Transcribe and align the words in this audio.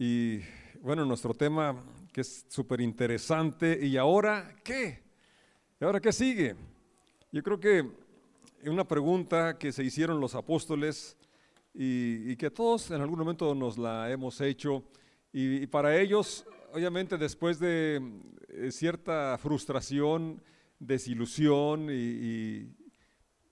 Y 0.00 0.38
bueno, 0.80 1.04
nuestro 1.04 1.34
tema 1.34 1.74
que 2.12 2.20
es 2.20 2.46
súper 2.48 2.80
interesante. 2.80 3.84
¿Y 3.84 3.96
ahora 3.96 4.54
qué? 4.62 5.02
¿Y 5.80 5.84
ahora 5.84 6.00
qué 6.00 6.12
sigue? 6.12 6.54
Yo 7.32 7.42
creo 7.42 7.58
que 7.58 7.84
una 8.64 8.86
pregunta 8.86 9.58
que 9.58 9.72
se 9.72 9.82
hicieron 9.82 10.20
los 10.20 10.36
apóstoles 10.36 11.16
y, 11.74 12.36
que 12.36 12.48
todos 12.48 12.92
en 12.92 13.00
algún 13.00 13.18
momento 13.18 13.52
nos 13.56 13.76
la 13.76 14.08
hemos 14.08 14.40
hecho. 14.40 14.84
Y, 15.32 15.66
para 15.66 15.98
ellos, 15.98 16.46
obviamente, 16.72 17.18
después 17.18 17.58
de 17.58 18.00
eh, 18.50 18.70
cierta 18.70 19.36
frustración, 19.36 20.40
desilusión 20.78 21.88
y, 21.90 22.70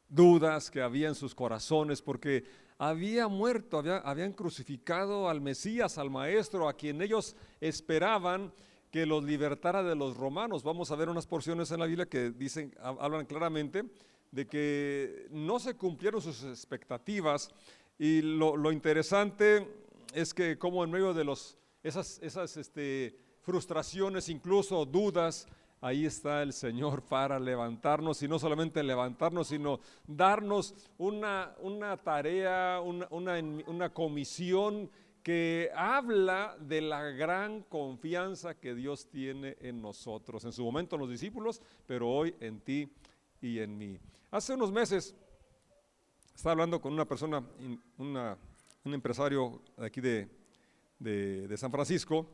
dudas 0.08 0.70
que 0.70 0.82
había 0.82 1.08
en 1.08 1.14
sus 1.14 1.34
corazones, 1.34 2.02
porque 2.02 2.44
había 2.78 3.28
muerto, 3.28 3.82
habían 4.04 4.32
crucificado 4.32 5.28
al 5.28 5.40
Mesías, 5.40 5.98
al 5.98 6.10
Maestro, 6.10 6.68
a 6.68 6.74
quien 6.74 7.00
ellos 7.00 7.36
esperaban 7.60 8.52
que 8.90 9.06
los 9.06 9.24
libertara 9.24 9.82
de 9.82 9.94
los 9.94 10.16
romanos. 10.16 10.62
Vamos 10.62 10.90
a 10.90 10.96
ver 10.96 11.08
unas 11.08 11.26
porciones 11.26 11.70
en 11.70 11.80
la 11.80 11.86
Biblia 11.86 12.06
que 12.06 12.30
dicen, 12.30 12.74
hablan 12.80 13.26
claramente 13.26 13.84
de 14.30 14.46
que 14.46 15.26
no 15.30 15.58
se 15.58 15.74
cumplieron 15.74 16.20
sus 16.20 16.44
expectativas 16.44 17.50
y 17.98 18.20
lo, 18.20 18.70
interesante 18.72 19.66
es 20.12 20.34
que 20.34 20.58
como 20.58 20.84
en 20.84 20.90
medio 20.90 21.14
de 21.14 21.24
los, 21.24 21.56
esas, 21.82 22.18
esas 22.22 22.56
este, 22.56 23.16
frustraciones, 23.40 24.28
incluso 24.28 24.84
dudas, 24.84 25.46
ahí 25.80 26.06
está 26.06 26.42
el 26.42 26.52
Señor 26.52 27.02
para 27.02 27.38
levantarnos 27.38 28.22
y 28.22 28.28
no 28.28 28.38
solamente 28.38 28.82
levantarnos, 28.82 29.48
sino 29.48 29.80
darnos 30.06 30.74
una, 30.98 31.54
una 31.60 31.96
tarea, 31.96 32.80
una, 32.80 33.08
una, 33.10 33.92
comisión 33.92 34.90
que 35.22 35.70
habla 35.74 36.56
de 36.60 36.80
la 36.80 37.02
gran 37.10 37.62
confianza 37.62 38.54
que 38.54 38.74
Dios 38.74 39.08
tiene 39.08 39.56
en 39.60 39.82
nosotros, 39.82 40.44
en 40.44 40.52
su 40.52 40.64
momento 40.64 40.96
en 40.96 41.00
los 41.00 41.10
discípulos, 41.10 41.60
pero 41.86 42.08
hoy 42.08 42.34
en 42.40 42.60
ti 42.60 42.88
y 43.40 43.58
en 43.58 43.76
mí. 43.76 43.98
Hace 44.30 44.54
unos 44.54 44.72
meses 44.72 45.14
estaba 46.34 46.52
hablando 46.52 46.80
con 46.80 46.92
una 46.92 47.06
persona, 47.06 47.42
un 47.98 48.94
empresario 48.94 49.62
de 49.76 49.86
aquí 49.86 50.00
de, 50.00 50.28
de 50.98 51.56
San 51.56 51.70
Francisco, 51.70 52.26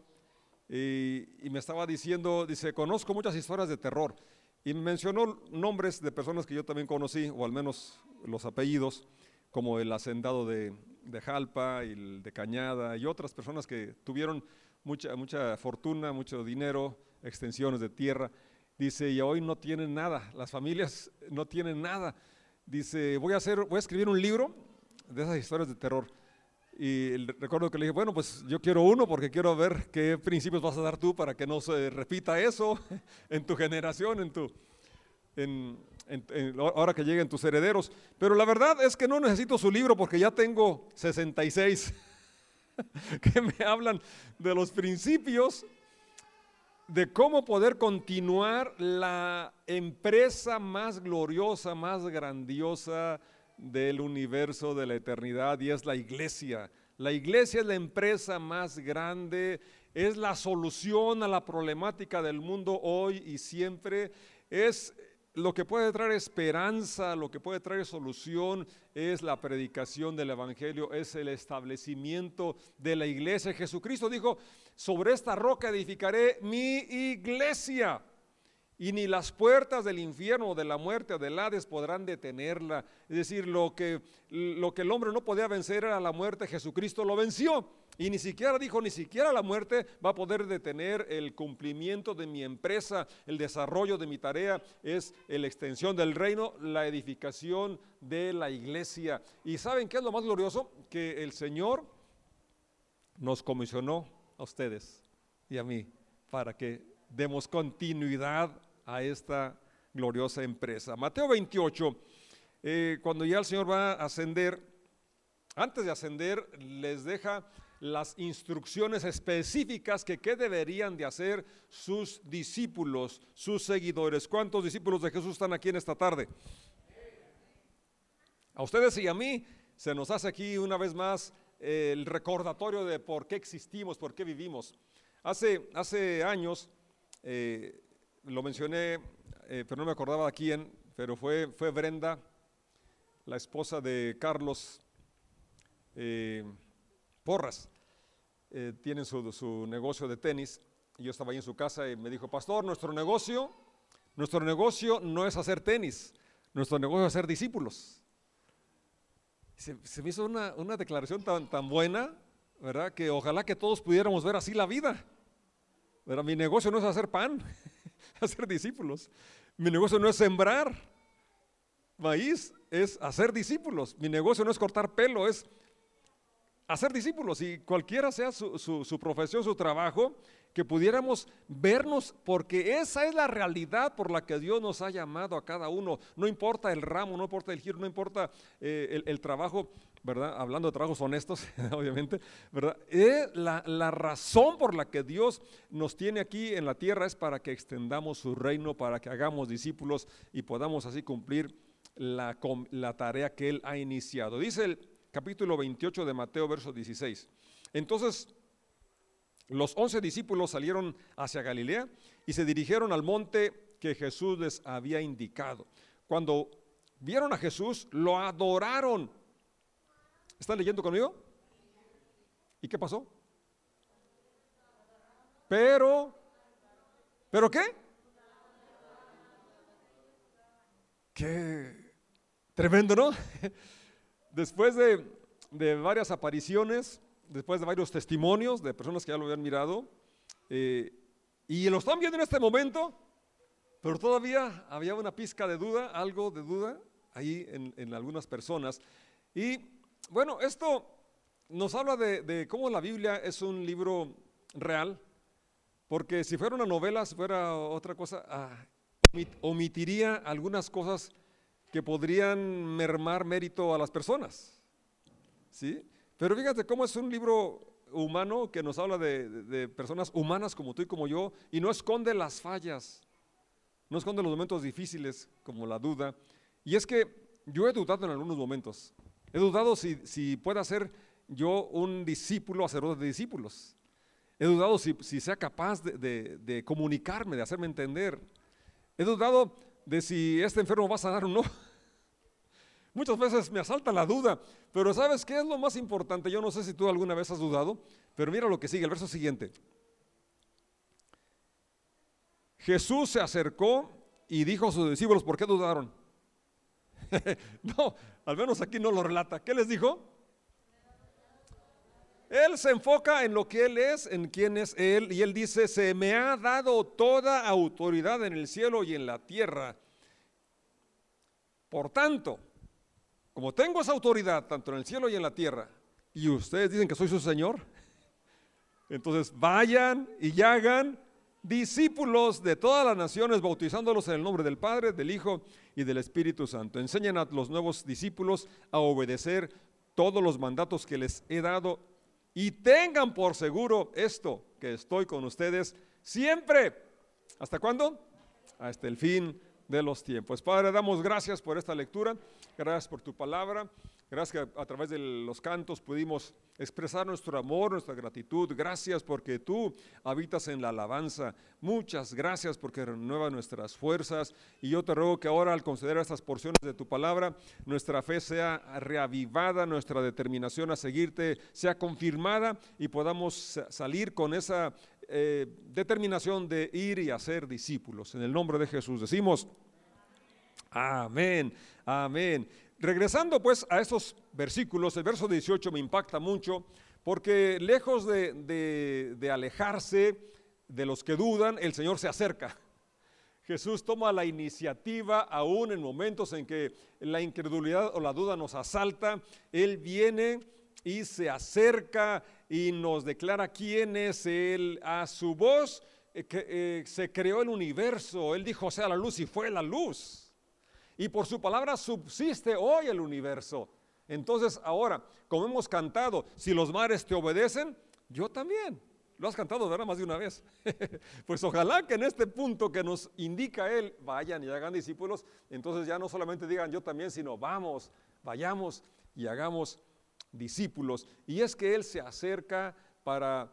y, 0.74 1.50
me 1.50 1.58
estaba 1.58 1.86
diciendo, 1.86 2.46
dice, 2.46 2.72
conozco 2.72 3.12
muchas 3.12 3.36
historias 3.36 3.68
de 3.68 3.76
terror. 3.76 4.16
Y 4.64 4.72
mencionó 4.72 5.38
nombres 5.50 6.00
de 6.00 6.10
personas 6.10 6.46
que 6.46 6.54
yo 6.54 6.64
también 6.64 6.86
conocí, 6.86 7.28
o 7.28 7.44
al 7.44 7.52
menos 7.52 8.00
los 8.24 8.46
apellidos, 8.46 9.06
como 9.50 9.80
el 9.80 9.92
hacendado 9.92 10.46
de, 10.46 10.72
Jalpa, 11.20 11.84
y 11.84 11.92
el 11.92 12.22
de 12.22 12.32
Cañada, 12.32 12.96
y 12.96 13.04
otras 13.04 13.34
personas 13.34 13.66
que 13.66 13.94
tuvieron 14.02 14.42
mucha, 14.82 15.14
mucha 15.14 15.58
fortuna, 15.58 16.10
mucho 16.10 16.42
dinero, 16.42 16.96
extensiones 17.22 17.78
de 17.78 17.90
tierra. 17.90 18.30
Dice, 18.78 19.10
y 19.10 19.20
hoy 19.20 19.42
no 19.42 19.56
tienen 19.56 19.92
nada, 19.92 20.32
las 20.34 20.50
familias 20.50 21.10
no 21.28 21.44
tienen 21.44 21.82
nada. 21.82 22.14
Dice, 22.64 23.18
voy 23.18 23.34
a, 23.34 23.36
hacer, 23.36 23.66
voy 23.66 23.76
a 23.76 23.80
escribir 23.80 24.08
un 24.08 24.22
libro 24.22 24.54
de 25.06 25.22
esas 25.22 25.36
historias 25.36 25.68
de 25.68 25.74
terror. 25.74 26.06
Y 26.84 27.16
recuerdo 27.38 27.70
que 27.70 27.78
le 27.78 27.84
dije, 27.84 27.92
bueno, 27.92 28.12
pues 28.12 28.44
yo 28.48 28.60
quiero 28.60 28.82
uno 28.82 29.06
porque 29.06 29.30
quiero 29.30 29.54
ver 29.54 29.88
qué 29.92 30.18
principios 30.18 30.60
vas 30.60 30.76
a 30.76 30.80
dar 30.80 30.96
tú 30.96 31.14
para 31.14 31.32
que 31.32 31.46
no 31.46 31.60
se 31.60 31.90
repita 31.90 32.40
eso 32.40 32.76
en 33.30 33.46
tu 33.46 33.54
generación, 33.54 34.18
en 34.18 34.32
tu, 34.32 34.50
en, 35.36 35.78
ahora 36.58 36.92
que 36.92 37.04
lleguen 37.04 37.28
tus 37.28 37.44
herederos. 37.44 37.92
Pero 38.18 38.34
la 38.34 38.44
verdad 38.44 38.82
es 38.82 38.96
que 38.96 39.06
no 39.06 39.20
necesito 39.20 39.56
su 39.58 39.70
libro 39.70 39.96
porque 39.96 40.18
ya 40.18 40.32
tengo 40.32 40.88
66 40.96 41.94
que 43.32 43.40
me 43.40 43.64
hablan 43.64 44.02
de 44.36 44.52
los 44.52 44.72
principios 44.72 45.64
de 46.88 47.12
cómo 47.12 47.44
poder 47.44 47.78
continuar 47.78 48.74
la 48.78 49.54
empresa 49.68 50.58
más 50.58 50.98
gloriosa, 50.98 51.76
más 51.76 52.04
grandiosa, 52.08 53.20
del 53.62 54.00
universo 54.00 54.74
de 54.74 54.86
la 54.86 54.94
eternidad 54.94 55.60
y 55.60 55.70
es 55.70 55.84
la 55.84 55.94
iglesia. 55.94 56.70
La 57.02 57.10
iglesia 57.10 57.62
es 57.62 57.66
la 57.66 57.74
empresa 57.74 58.38
más 58.38 58.78
grande, 58.78 59.60
es 59.92 60.16
la 60.16 60.36
solución 60.36 61.24
a 61.24 61.26
la 61.26 61.44
problemática 61.44 62.22
del 62.22 62.40
mundo 62.40 62.78
hoy 62.80 63.20
y 63.26 63.38
siempre, 63.38 64.12
es 64.48 64.94
lo 65.34 65.52
que 65.52 65.64
puede 65.64 65.90
traer 65.90 66.12
esperanza, 66.12 67.16
lo 67.16 67.28
que 67.28 67.40
puede 67.40 67.58
traer 67.58 67.86
solución 67.86 68.68
es 68.94 69.20
la 69.20 69.40
predicación 69.40 70.14
del 70.14 70.30
Evangelio, 70.30 70.92
es 70.92 71.16
el 71.16 71.26
establecimiento 71.26 72.54
de 72.78 72.94
la 72.94 73.06
iglesia. 73.06 73.52
Jesucristo 73.52 74.08
dijo, 74.08 74.38
sobre 74.76 75.12
esta 75.12 75.34
roca 75.34 75.70
edificaré 75.70 76.38
mi 76.40 76.76
iglesia 76.76 78.00
y 78.82 78.92
ni 78.92 79.06
las 79.06 79.30
puertas 79.30 79.84
del 79.84 80.00
infierno 80.00 80.56
de 80.56 80.64
la 80.64 80.76
muerte 80.76 81.14
o 81.14 81.18
del 81.18 81.38
Hades 81.38 81.66
podrán 81.66 82.04
detenerla. 82.04 82.84
Es 83.08 83.16
decir, 83.16 83.46
lo 83.46 83.76
que, 83.76 84.02
lo 84.28 84.74
que 84.74 84.82
el 84.82 84.90
hombre 84.90 85.12
no 85.12 85.20
podía 85.20 85.46
vencer 85.46 85.84
era 85.84 86.00
la 86.00 86.10
muerte, 86.10 86.48
Jesucristo 86.48 87.04
lo 87.04 87.14
venció. 87.14 87.64
Y 87.96 88.10
ni 88.10 88.18
siquiera 88.18 88.58
dijo, 88.58 88.80
ni 88.82 88.90
siquiera 88.90 89.32
la 89.32 89.42
muerte 89.42 89.86
va 90.04 90.10
a 90.10 90.14
poder 90.16 90.48
detener 90.48 91.06
el 91.08 91.32
cumplimiento 91.36 92.12
de 92.12 92.26
mi 92.26 92.42
empresa, 92.42 93.06
el 93.24 93.38
desarrollo 93.38 93.96
de 93.98 94.08
mi 94.08 94.18
tarea, 94.18 94.60
es 94.82 95.14
la 95.28 95.46
extensión 95.46 95.94
del 95.94 96.16
reino, 96.16 96.54
la 96.60 96.84
edificación 96.88 97.78
de 98.00 98.32
la 98.32 98.50
iglesia. 98.50 99.22
¿Y 99.44 99.58
saben 99.58 99.88
qué 99.88 99.98
es 99.98 100.02
lo 100.02 100.10
más 100.10 100.24
glorioso? 100.24 100.72
Que 100.90 101.22
el 101.22 101.30
Señor 101.30 101.84
nos 103.16 103.44
comisionó 103.44 104.08
a 104.38 104.42
ustedes 104.42 105.04
y 105.48 105.56
a 105.56 105.62
mí 105.62 105.86
para 106.30 106.56
que 106.56 106.82
demos 107.08 107.46
continuidad 107.46 108.50
a 108.84 109.02
esta 109.02 109.58
gloriosa 109.92 110.42
empresa. 110.42 110.96
Mateo 110.96 111.28
28, 111.28 111.96
eh, 112.62 112.98
cuando 113.02 113.24
ya 113.24 113.38
el 113.38 113.44
Señor 113.44 113.70
va 113.70 113.92
a 113.92 114.04
ascender, 114.04 114.60
antes 115.54 115.84
de 115.84 115.90
ascender 115.90 116.48
les 116.58 117.04
deja 117.04 117.46
las 117.80 118.14
instrucciones 118.16 119.02
específicas 119.04 120.04
que 120.04 120.18
qué 120.18 120.36
deberían 120.36 120.96
de 120.96 121.04
hacer 121.04 121.44
sus 121.68 122.20
discípulos, 122.22 123.20
sus 123.34 123.64
seguidores. 123.64 124.28
¿Cuántos 124.28 124.62
discípulos 124.62 125.02
de 125.02 125.10
Jesús 125.10 125.32
están 125.32 125.52
aquí 125.52 125.68
en 125.68 125.76
esta 125.76 125.96
tarde? 125.96 126.28
A 128.54 128.62
ustedes 128.62 128.96
y 128.98 129.08
a 129.08 129.14
mí 129.14 129.44
se 129.74 129.94
nos 129.94 130.10
hace 130.10 130.28
aquí 130.28 130.56
una 130.58 130.76
vez 130.76 130.94
más 130.94 131.34
el 131.58 132.06
recordatorio 132.06 132.84
de 132.84 133.00
por 133.00 133.26
qué 133.26 133.34
existimos, 133.34 133.98
por 133.98 134.14
qué 134.14 134.22
vivimos. 134.24 134.74
Hace, 135.22 135.68
hace 135.74 136.22
años 136.22 136.68
eh, 137.22 137.80
lo 138.24 138.42
mencioné, 138.42 138.98
eh, 139.48 139.64
pero 139.68 139.76
no 139.76 139.84
me 139.84 139.92
acordaba 139.92 140.28
a 140.28 140.32
quién, 140.32 140.70
pero 140.94 141.16
fue, 141.16 141.48
fue 141.48 141.70
Brenda, 141.70 142.18
la 143.26 143.36
esposa 143.36 143.80
de 143.80 144.16
Carlos 144.20 144.80
eh, 145.94 146.44
Porras. 147.24 147.68
Eh, 148.50 148.74
tienen 148.82 149.04
su, 149.04 149.32
su, 149.32 149.66
negocio 149.66 150.06
de 150.06 150.16
tenis. 150.16 150.60
Yo 150.98 151.10
estaba 151.10 151.32
ahí 151.32 151.38
en 151.38 151.42
su 151.42 151.56
casa 151.56 151.88
y 151.88 151.96
me 151.96 152.10
dijo, 152.10 152.28
pastor, 152.28 152.64
nuestro 152.64 152.92
negocio, 152.92 153.50
nuestro 154.14 154.40
negocio 154.40 155.00
no 155.00 155.26
es 155.26 155.36
hacer 155.36 155.60
tenis, 155.60 156.14
nuestro 156.52 156.78
negocio 156.78 157.06
es 157.06 157.12
hacer 157.12 157.26
discípulos. 157.26 158.02
Se, 159.56 160.02
me 160.02 160.10
hizo 160.10 160.26
una, 160.26 160.54
una 160.54 160.76
declaración 160.76 161.22
tan, 161.22 161.48
tan 161.48 161.68
buena, 161.68 162.14
¿verdad? 162.60 162.92
Que 162.92 163.10
ojalá 163.10 163.44
que 163.44 163.56
todos 163.56 163.80
pudiéramos 163.80 164.24
ver 164.24 164.36
así 164.36 164.52
la 164.52 164.66
vida. 164.66 165.04
Pero 166.04 166.22
mi 166.22 166.36
negocio 166.36 166.70
no 166.70 166.78
es 166.78 166.84
hacer 166.84 167.08
pan, 167.08 167.42
hacer 168.20 168.46
discípulos. 168.46 169.10
Mi 169.56 169.70
negocio 169.70 169.98
no 169.98 170.08
es 170.08 170.16
sembrar 170.16 170.72
maíz, 171.98 172.52
es 172.70 172.98
hacer 173.00 173.32
discípulos. 173.32 173.96
Mi 173.98 174.08
negocio 174.08 174.44
no 174.44 174.50
es 174.50 174.58
cortar 174.58 174.94
pelo, 174.94 175.28
es 175.28 175.46
hacer 176.66 176.92
discípulos. 176.92 177.40
Y 177.40 177.58
cualquiera 177.58 178.12
sea 178.12 178.32
su, 178.32 178.58
su 178.58 178.98
profesión, 178.98 179.42
su 179.42 179.54
trabajo, 179.54 180.16
que 180.52 180.64
pudiéramos 180.64 181.28
vernos, 181.48 182.14
porque 182.24 182.78
esa 182.78 183.06
es 183.06 183.14
la 183.14 183.26
realidad 183.26 183.94
por 183.94 184.10
la 184.10 184.24
que 184.24 184.38
Dios 184.38 184.60
nos 184.60 184.82
ha 184.82 184.90
llamado 184.90 185.36
a 185.36 185.44
cada 185.44 185.68
uno. 185.68 185.98
No 186.16 186.26
importa 186.26 186.72
el 186.72 186.82
ramo, 186.82 187.16
no 187.16 187.24
importa 187.24 187.52
el 187.52 187.60
giro, 187.60 187.78
no 187.78 187.86
importa 187.86 188.30
eh, 188.60 189.02
el, 189.06 189.20
trabajo, 189.20 189.70
¿verdad? 190.02 190.34
Hablando 190.36 190.68
de 190.68 190.72
trabajos 190.72 191.00
honestos, 191.00 191.46
obviamente, 191.72 192.20
¿verdad? 192.50 192.76
Es 192.88 193.34
la, 193.34 193.62
la, 193.66 193.90
razón 193.90 194.58
por 194.58 194.74
la 194.74 194.90
que 194.90 195.02
Dios 195.02 195.40
nos 195.70 195.96
tiene 195.96 196.20
aquí 196.20 196.54
en 196.54 196.66
la 196.66 196.74
tierra 196.74 197.06
es 197.06 197.16
para 197.16 197.40
que 197.40 197.52
extendamos 197.52 198.18
su 198.18 198.34
reino, 198.34 198.74
para 198.74 199.00
que 199.00 199.08
hagamos 199.08 199.48
discípulos 199.48 200.06
y 200.32 200.42
podamos 200.42 200.84
así 200.84 201.02
cumplir 201.02 201.56
la, 201.94 202.36
la 202.70 202.96
tarea 202.96 203.34
que 203.34 203.48
Él 203.48 203.60
ha 203.64 203.78
iniciado. 203.78 204.38
Dice 204.38 204.64
el 204.64 204.91
capítulo 205.12 205.58
28 205.58 206.06
de 206.06 206.14
Mateo, 206.14 206.48
verso 206.48 206.72
16. 206.72 207.28
Entonces, 207.74 208.34
los 209.48 209.74
once 209.76 210.00
discípulos 210.00 210.50
salieron 210.50 210.96
hacia 211.16 211.42
Galilea 211.42 211.86
y 212.24 212.32
se 212.32 212.46
dirigieron 212.46 212.92
al 212.92 213.02
monte 213.02 213.76
que 213.78 213.94
Jesús 213.94 214.38
les 214.38 214.62
había 214.64 215.00
indicado. 215.00 215.66
Cuando 216.06 216.50
vieron 216.98 217.32
a 217.32 217.36
Jesús, 217.36 217.86
lo 217.90 218.18
adoraron. 218.18 219.10
¿Están 220.40 220.58
leyendo 220.58 220.82
conmigo? 220.82 221.14
¿Y 222.62 222.68
qué 222.68 222.78
pasó? 222.78 223.06
Pero, 225.46 226.18
¿pero 227.30 227.50
qué? 227.50 227.76
Qué 231.12 231.92
tremendo, 232.54 232.96
¿no? 232.96 233.10
Después 234.32 234.74
de, 234.74 235.04
de 235.50 235.76
varias 235.76 236.10
apariciones, 236.10 237.00
después 237.28 237.60
de 237.60 237.66
varios 237.66 237.90
testimonios 237.90 238.62
de 238.62 238.74
personas 238.74 239.04
que 239.04 239.12
ya 239.12 239.18
lo 239.18 239.24
habían 239.24 239.42
mirado, 239.42 239.86
eh, 240.48 240.92
y 241.46 241.68
lo 241.68 241.78
están 241.78 241.98
viendo 241.98 242.16
en 242.16 242.22
este 242.22 242.40
momento, 242.40 242.94
pero 243.82 243.98
todavía 243.98 244.64
había 244.68 244.94
una 244.94 245.14
pizca 245.14 245.46
de 245.46 245.58
duda, 245.58 245.88
algo 245.88 246.30
de 246.30 246.42
duda 246.42 246.80
ahí 247.14 247.46
en, 247.50 247.94
algunas 247.94 248.26
personas. 248.26 248.80
Y 249.34 249.58
bueno, 250.08 250.40
esto 250.40 250.86
nos 251.48 251.74
habla 251.74 251.96
de, 251.96 252.46
cómo 252.48 252.70
la 252.70 252.80
Biblia 252.80 253.16
es 253.16 253.42
un 253.42 253.66
libro 253.66 254.14
real, 254.54 254.98
porque 255.88 256.24
si 256.24 256.38
fuera 256.38 256.54
una 256.54 256.64
novela, 256.64 257.04
si 257.04 257.14
fuera 257.14 257.56
otra 257.56 257.94
cosa, 257.94 258.24
ah, 258.28 258.66
omitiría 259.42 260.16
algunas 260.16 260.70
cosas 260.70 261.12
que 261.72 261.82
podrían 261.82 262.64
mermar 262.64 263.24
mérito 263.24 263.74
a 263.74 263.78
las 263.78 263.90
personas. 263.90 264.60
¿Sí? 265.50 265.82
Pero 266.16 266.36
fíjate 266.36 266.64
cómo 266.64 266.84
es 266.84 266.94
un 266.94 267.10
libro 267.10 267.60
humano 267.90 268.50
que 268.50 268.62
nos 268.62 268.78
habla 268.78 268.96
de, 268.96 269.68
personas 269.68 270.10
humanas 270.14 270.54
como 270.54 270.72
tú 270.72 270.82
y 270.82 270.86
como 270.86 271.08
yo 271.08 271.32
y 271.50 271.60
no 271.60 271.70
esconde 271.70 272.14
las 272.14 272.40
fallas, 272.40 273.00
no 273.90 273.98
esconde 273.98 274.22
los 274.22 274.30
momentos 274.30 274.62
difíciles 274.62 275.28
como 275.42 275.66
la 275.66 275.78
duda. 275.78 276.14
Y 276.64 276.76
es 276.76 276.86
que 276.86 277.40
yo 277.46 277.68
he 277.68 277.72
dudado 277.72 278.04
en 278.04 278.12
algunos 278.12 278.36
momentos. 278.36 278.94
He 279.32 279.38
dudado 279.38 279.74
si, 279.74 279.96
si 280.04 280.36
pueda 280.36 280.62
ser 280.62 280.92
yo 281.26 281.64
un 281.64 282.04
discípulo, 282.04 282.64
hacer 282.64 282.82
de 282.82 283.06
discípulos. 283.06 283.76
He 284.38 284.44
dudado 284.44 284.76
si, 284.78 285.20
sea 285.20 285.36
capaz 285.36 285.82
de, 285.82 286.62
comunicarme, 286.64 287.36
de 287.36 287.42
hacerme 287.42 287.66
entender. 287.66 288.18
He 288.98 289.04
dudado 289.04 289.56
de 289.86 290.00
si 290.00 290.40
este 290.42 290.60
enfermo 290.60 290.88
va 290.88 290.96
a 290.96 290.98
sanar 290.98 291.24
o 291.24 291.28
no. 291.28 291.42
Muchas 292.94 293.18
veces 293.18 293.50
me 293.50 293.60
asalta 293.60 293.92
la 293.92 294.04
duda, 294.04 294.40
pero 294.72 294.92
¿sabes 294.92 295.24
qué 295.24 295.38
es 295.38 295.46
lo 295.46 295.56
más 295.58 295.76
importante? 295.76 296.30
Yo 296.30 296.40
no 296.40 296.50
sé 296.50 296.62
si 296.62 296.74
tú 296.74 296.88
alguna 296.88 297.14
vez 297.14 297.30
has 297.30 297.38
dudado, 297.38 297.78
pero 298.14 298.30
mira 298.30 298.48
lo 298.48 298.60
que 298.60 298.68
sigue, 298.68 298.84
el 298.84 298.90
verso 298.90 299.08
siguiente. 299.08 299.52
Jesús 302.58 303.10
se 303.10 303.20
acercó 303.20 303.90
y 304.28 304.44
dijo 304.44 304.68
a 304.68 304.72
sus 304.72 304.90
discípulos, 304.90 305.24
¿por 305.24 305.36
qué 305.36 305.46
dudaron? 305.46 305.92
no, 307.62 307.94
al 308.24 308.36
menos 308.36 308.60
aquí 308.60 308.78
no 308.78 308.90
lo 308.90 309.02
relata. 309.02 309.42
¿Qué 309.42 309.54
les 309.54 309.68
dijo? 309.68 310.11
Él 312.32 312.56
se 312.56 312.70
enfoca 312.70 313.26
en 313.26 313.34
lo 313.34 313.46
que 313.46 313.66
Él 313.66 313.76
es, 313.76 314.06
en 314.06 314.26
quién 314.26 314.56
es 314.56 314.74
Él, 314.78 315.12
y 315.12 315.20
Él 315.20 315.34
dice, 315.34 315.68
se 315.68 315.92
me 315.92 316.14
ha 316.14 316.34
dado 316.34 316.82
toda 316.82 317.46
autoridad 317.46 318.24
en 318.24 318.32
el 318.32 318.48
cielo 318.48 318.82
y 318.84 318.94
en 318.94 319.04
la 319.04 319.18
tierra. 319.18 319.76
Por 321.68 321.90
tanto, 321.90 322.38
como 323.34 323.52
tengo 323.52 323.82
esa 323.82 323.92
autoridad 323.92 324.46
tanto 324.46 324.72
en 324.72 324.78
el 324.78 324.86
cielo 324.86 325.10
y 325.10 325.14
en 325.14 325.20
la 325.20 325.34
tierra, 325.34 325.68
y 326.14 326.30
ustedes 326.30 326.70
dicen 326.70 326.88
que 326.88 326.94
soy 326.94 327.08
su 327.08 327.20
Señor, 327.20 327.60
entonces 328.88 329.30
vayan 329.38 330.08
y 330.18 330.40
hagan 330.40 330.98
discípulos 331.42 332.42
de 332.42 332.56
todas 332.56 332.86
las 332.86 332.96
naciones, 332.96 333.42
bautizándolos 333.42 334.08
en 334.08 334.14
el 334.14 334.22
nombre 334.22 334.42
del 334.42 334.56
Padre, 334.56 334.92
del 334.92 335.10
Hijo 335.10 335.42
y 335.76 335.84
del 335.84 335.98
Espíritu 335.98 336.46
Santo. 336.46 336.80
Enseñen 336.80 337.18
a 337.18 337.26
los 337.26 337.50
nuevos 337.50 337.84
discípulos 337.84 338.48
a 338.70 338.78
obedecer 338.78 339.52
todos 339.94 340.22
los 340.22 340.38
mandatos 340.38 340.86
que 340.86 340.96
les 340.96 341.24
he 341.28 341.42
dado 341.42 341.91
y 342.34 342.50
tengan 342.50 343.14
por 343.14 343.34
seguro 343.34 343.90
esto, 343.94 344.44
que 344.60 344.74
estoy 344.74 345.06
con 345.06 345.24
ustedes 345.24 345.76
siempre. 346.02 346.74
¿Hasta 347.38 347.58
cuándo? 347.58 347.98
Hasta 348.58 348.88
el 348.88 348.96
fin 348.96 349.40
de 349.68 349.82
los 349.82 350.04
tiempos. 350.04 350.42
Padre, 350.42 350.72
damos 350.72 351.02
gracias 351.02 351.42
por 351.42 351.58
esta 351.58 351.74
lectura, 351.74 352.16
gracias 352.56 352.88
por 352.88 353.00
tu 353.00 353.14
palabra, 353.14 353.70
gracias 354.12 354.46
que 354.46 354.60
a 354.60 354.66
través 354.66 354.90
de 354.90 354.98
los 354.98 355.40
cantos 355.40 355.80
pudimos 355.80 356.34
expresar 356.58 357.06
nuestro 357.06 357.38
amor, 357.38 357.72
nuestra 357.72 357.94
gratitud. 357.94 358.52
Gracias 358.54 359.02
porque 359.02 359.38
tú 359.38 359.74
habitas 360.04 360.48
en 360.48 360.60
la 360.60 360.68
alabanza. 360.68 361.34
Muchas 361.62 362.12
gracias 362.12 362.58
porque 362.58 362.84
renueva 362.84 363.30
nuestras 363.30 363.74
fuerzas. 363.74 364.34
Y 364.60 364.68
yo 364.68 364.82
te 364.82 364.94
ruego 364.94 365.18
que 365.18 365.28
ahora 365.28 365.54
al 365.54 365.62
considerar 365.62 366.02
estas 366.02 366.20
porciones 366.20 366.60
de 366.60 366.74
tu 366.74 366.86
palabra, 366.86 367.34
nuestra 367.64 368.02
fe 368.02 368.20
sea 368.20 368.58
reavivada, 368.80 369.64
nuestra 369.64 370.02
determinación 370.02 370.70
a 370.70 370.76
seguirte 370.76 371.38
sea 371.52 371.78
confirmada 371.78 372.58
y 372.78 372.88
podamos 372.88 373.58
salir 373.70 374.12
con 374.12 374.34
esa 374.34 374.74
eh, 375.08 375.46
determinación 375.72 376.50
de 376.50 376.68
ir 376.74 376.98
y 376.98 377.08
hacer 377.08 377.48
discípulos. 377.48 378.14
En 378.14 378.20
el 378.20 378.32
nombre 378.32 378.58
de 378.58 378.66
Jesús 378.66 379.00
decimos, 379.00 379.48
amén, 380.70 381.50
amén. 381.86 382.46
Regresando 382.82 383.40
pues 383.40 383.64
a 383.70 383.80
estos 383.80 384.16
versículos, 384.32 384.96
el 384.96 385.04
verso 385.04 385.28
18 385.28 385.70
me 385.70 385.78
impacta 385.78 386.18
mucho 386.18 386.66
porque 387.04 387.58
lejos 387.60 388.04
de, 388.06 389.30
alejarse 389.32 390.18
de 390.66 390.84
los 390.84 391.04
que 391.04 391.14
dudan, 391.14 391.60
el 391.60 391.74
Señor 391.74 392.00
se 392.00 392.08
acerca. 392.08 392.58
Jesús 393.42 393.84
toma 393.84 394.10
la 394.10 394.24
iniciativa 394.24 395.20
aún 395.20 395.70
en 395.70 395.80
momentos 395.80 396.32
en 396.32 396.44
que 396.44 396.74
la 396.98 397.20
incredulidad 397.20 397.94
o 397.94 398.00
la 398.00 398.12
duda 398.12 398.36
nos 398.36 398.56
asalta. 398.56 399.22
Él 399.52 399.76
viene 399.76 400.40
y 400.82 401.04
se 401.04 401.30
acerca 401.30 402.24
y 402.48 402.72
nos 402.72 403.04
declara 403.04 403.46
quién 403.46 403.94
es 403.94 404.26
Él. 404.26 404.80
A 404.82 405.06
su 405.06 405.36
voz 405.36 405.84
eh, 406.14 406.24
que, 406.24 406.46
eh, 406.48 406.82
se 406.84 407.12
creó 407.12 407.42
el 407.42 407.48
universo. 407.48 408.34
Él 408.34 408.42
dijo, 408.42 408.72
sea 408.72 408.88
la 408.88 408.96
luz 408.96 409.20
y 409.20 409.26
fue 409.26 409.52
la 409.52 409.62
luz. 409.62 410.21
Y 410.96 411.08
por 411.08 411.26
su 411.26 411.40
palabra 411.40 411.76
subsiste 411.76 412.54
hoy 412.56 412.86
el 412.86 413.00
universo. 413.00 413.68
Entonces 414.08 414.60
ahora, 414.62 415.02
como 415.28 415.46
hemos 415.46 415.68
cantado, 415.68 416.26
si 416.36 416.52
los 416.52 416.72
mares 416.72 417.06
te 417.06 417.14
obedecen, 417.14 417.76
yo 418.08 418.28
también. 418.28 418.80
Lo 419.18 419.28
has 419.28 419.36
cantado, 419.36 419.68
¿verdad? 419.68 419.86
Más 419.86 419.98
de 419.98 420.04
una 420.04 420.16
vez. 420.16 420.42
pues 421.26 421.44
ojalá 421.44 421.86
que 421.86 421.94
en 421.94 422.02
este 422.02 422.26
punto 422.26 422.72
que 422.72 422.82
nos 422.82 423.10
indica 423.16 423.72
Él, 423.72 423.94
vayan 424.00 424.42
y 424.42 424.48
hagan 424.48 424.72
discípulos, 424.72 425.24
entonces 425.48 425.86
ya 425.86 425.98
no 425.98 426.08
solamente 426.08 426.46
digan 426.46 426.72
yo 426.72 426.80
también, 426.80 427.10
sino 427.10 427.38
vamos, 427.38 427.90
vayamos 428.22 428.82
y 429.14 429.26
hagamos 429.26 429.78
discípulos. 430.32 431.06
Y 431.26 431.40
es 431.40 431.54
que 431.54 431.74
Él 431.74 431.84
se 431.84 432.00
acerca 432.00 432.74
para 433.04 433.52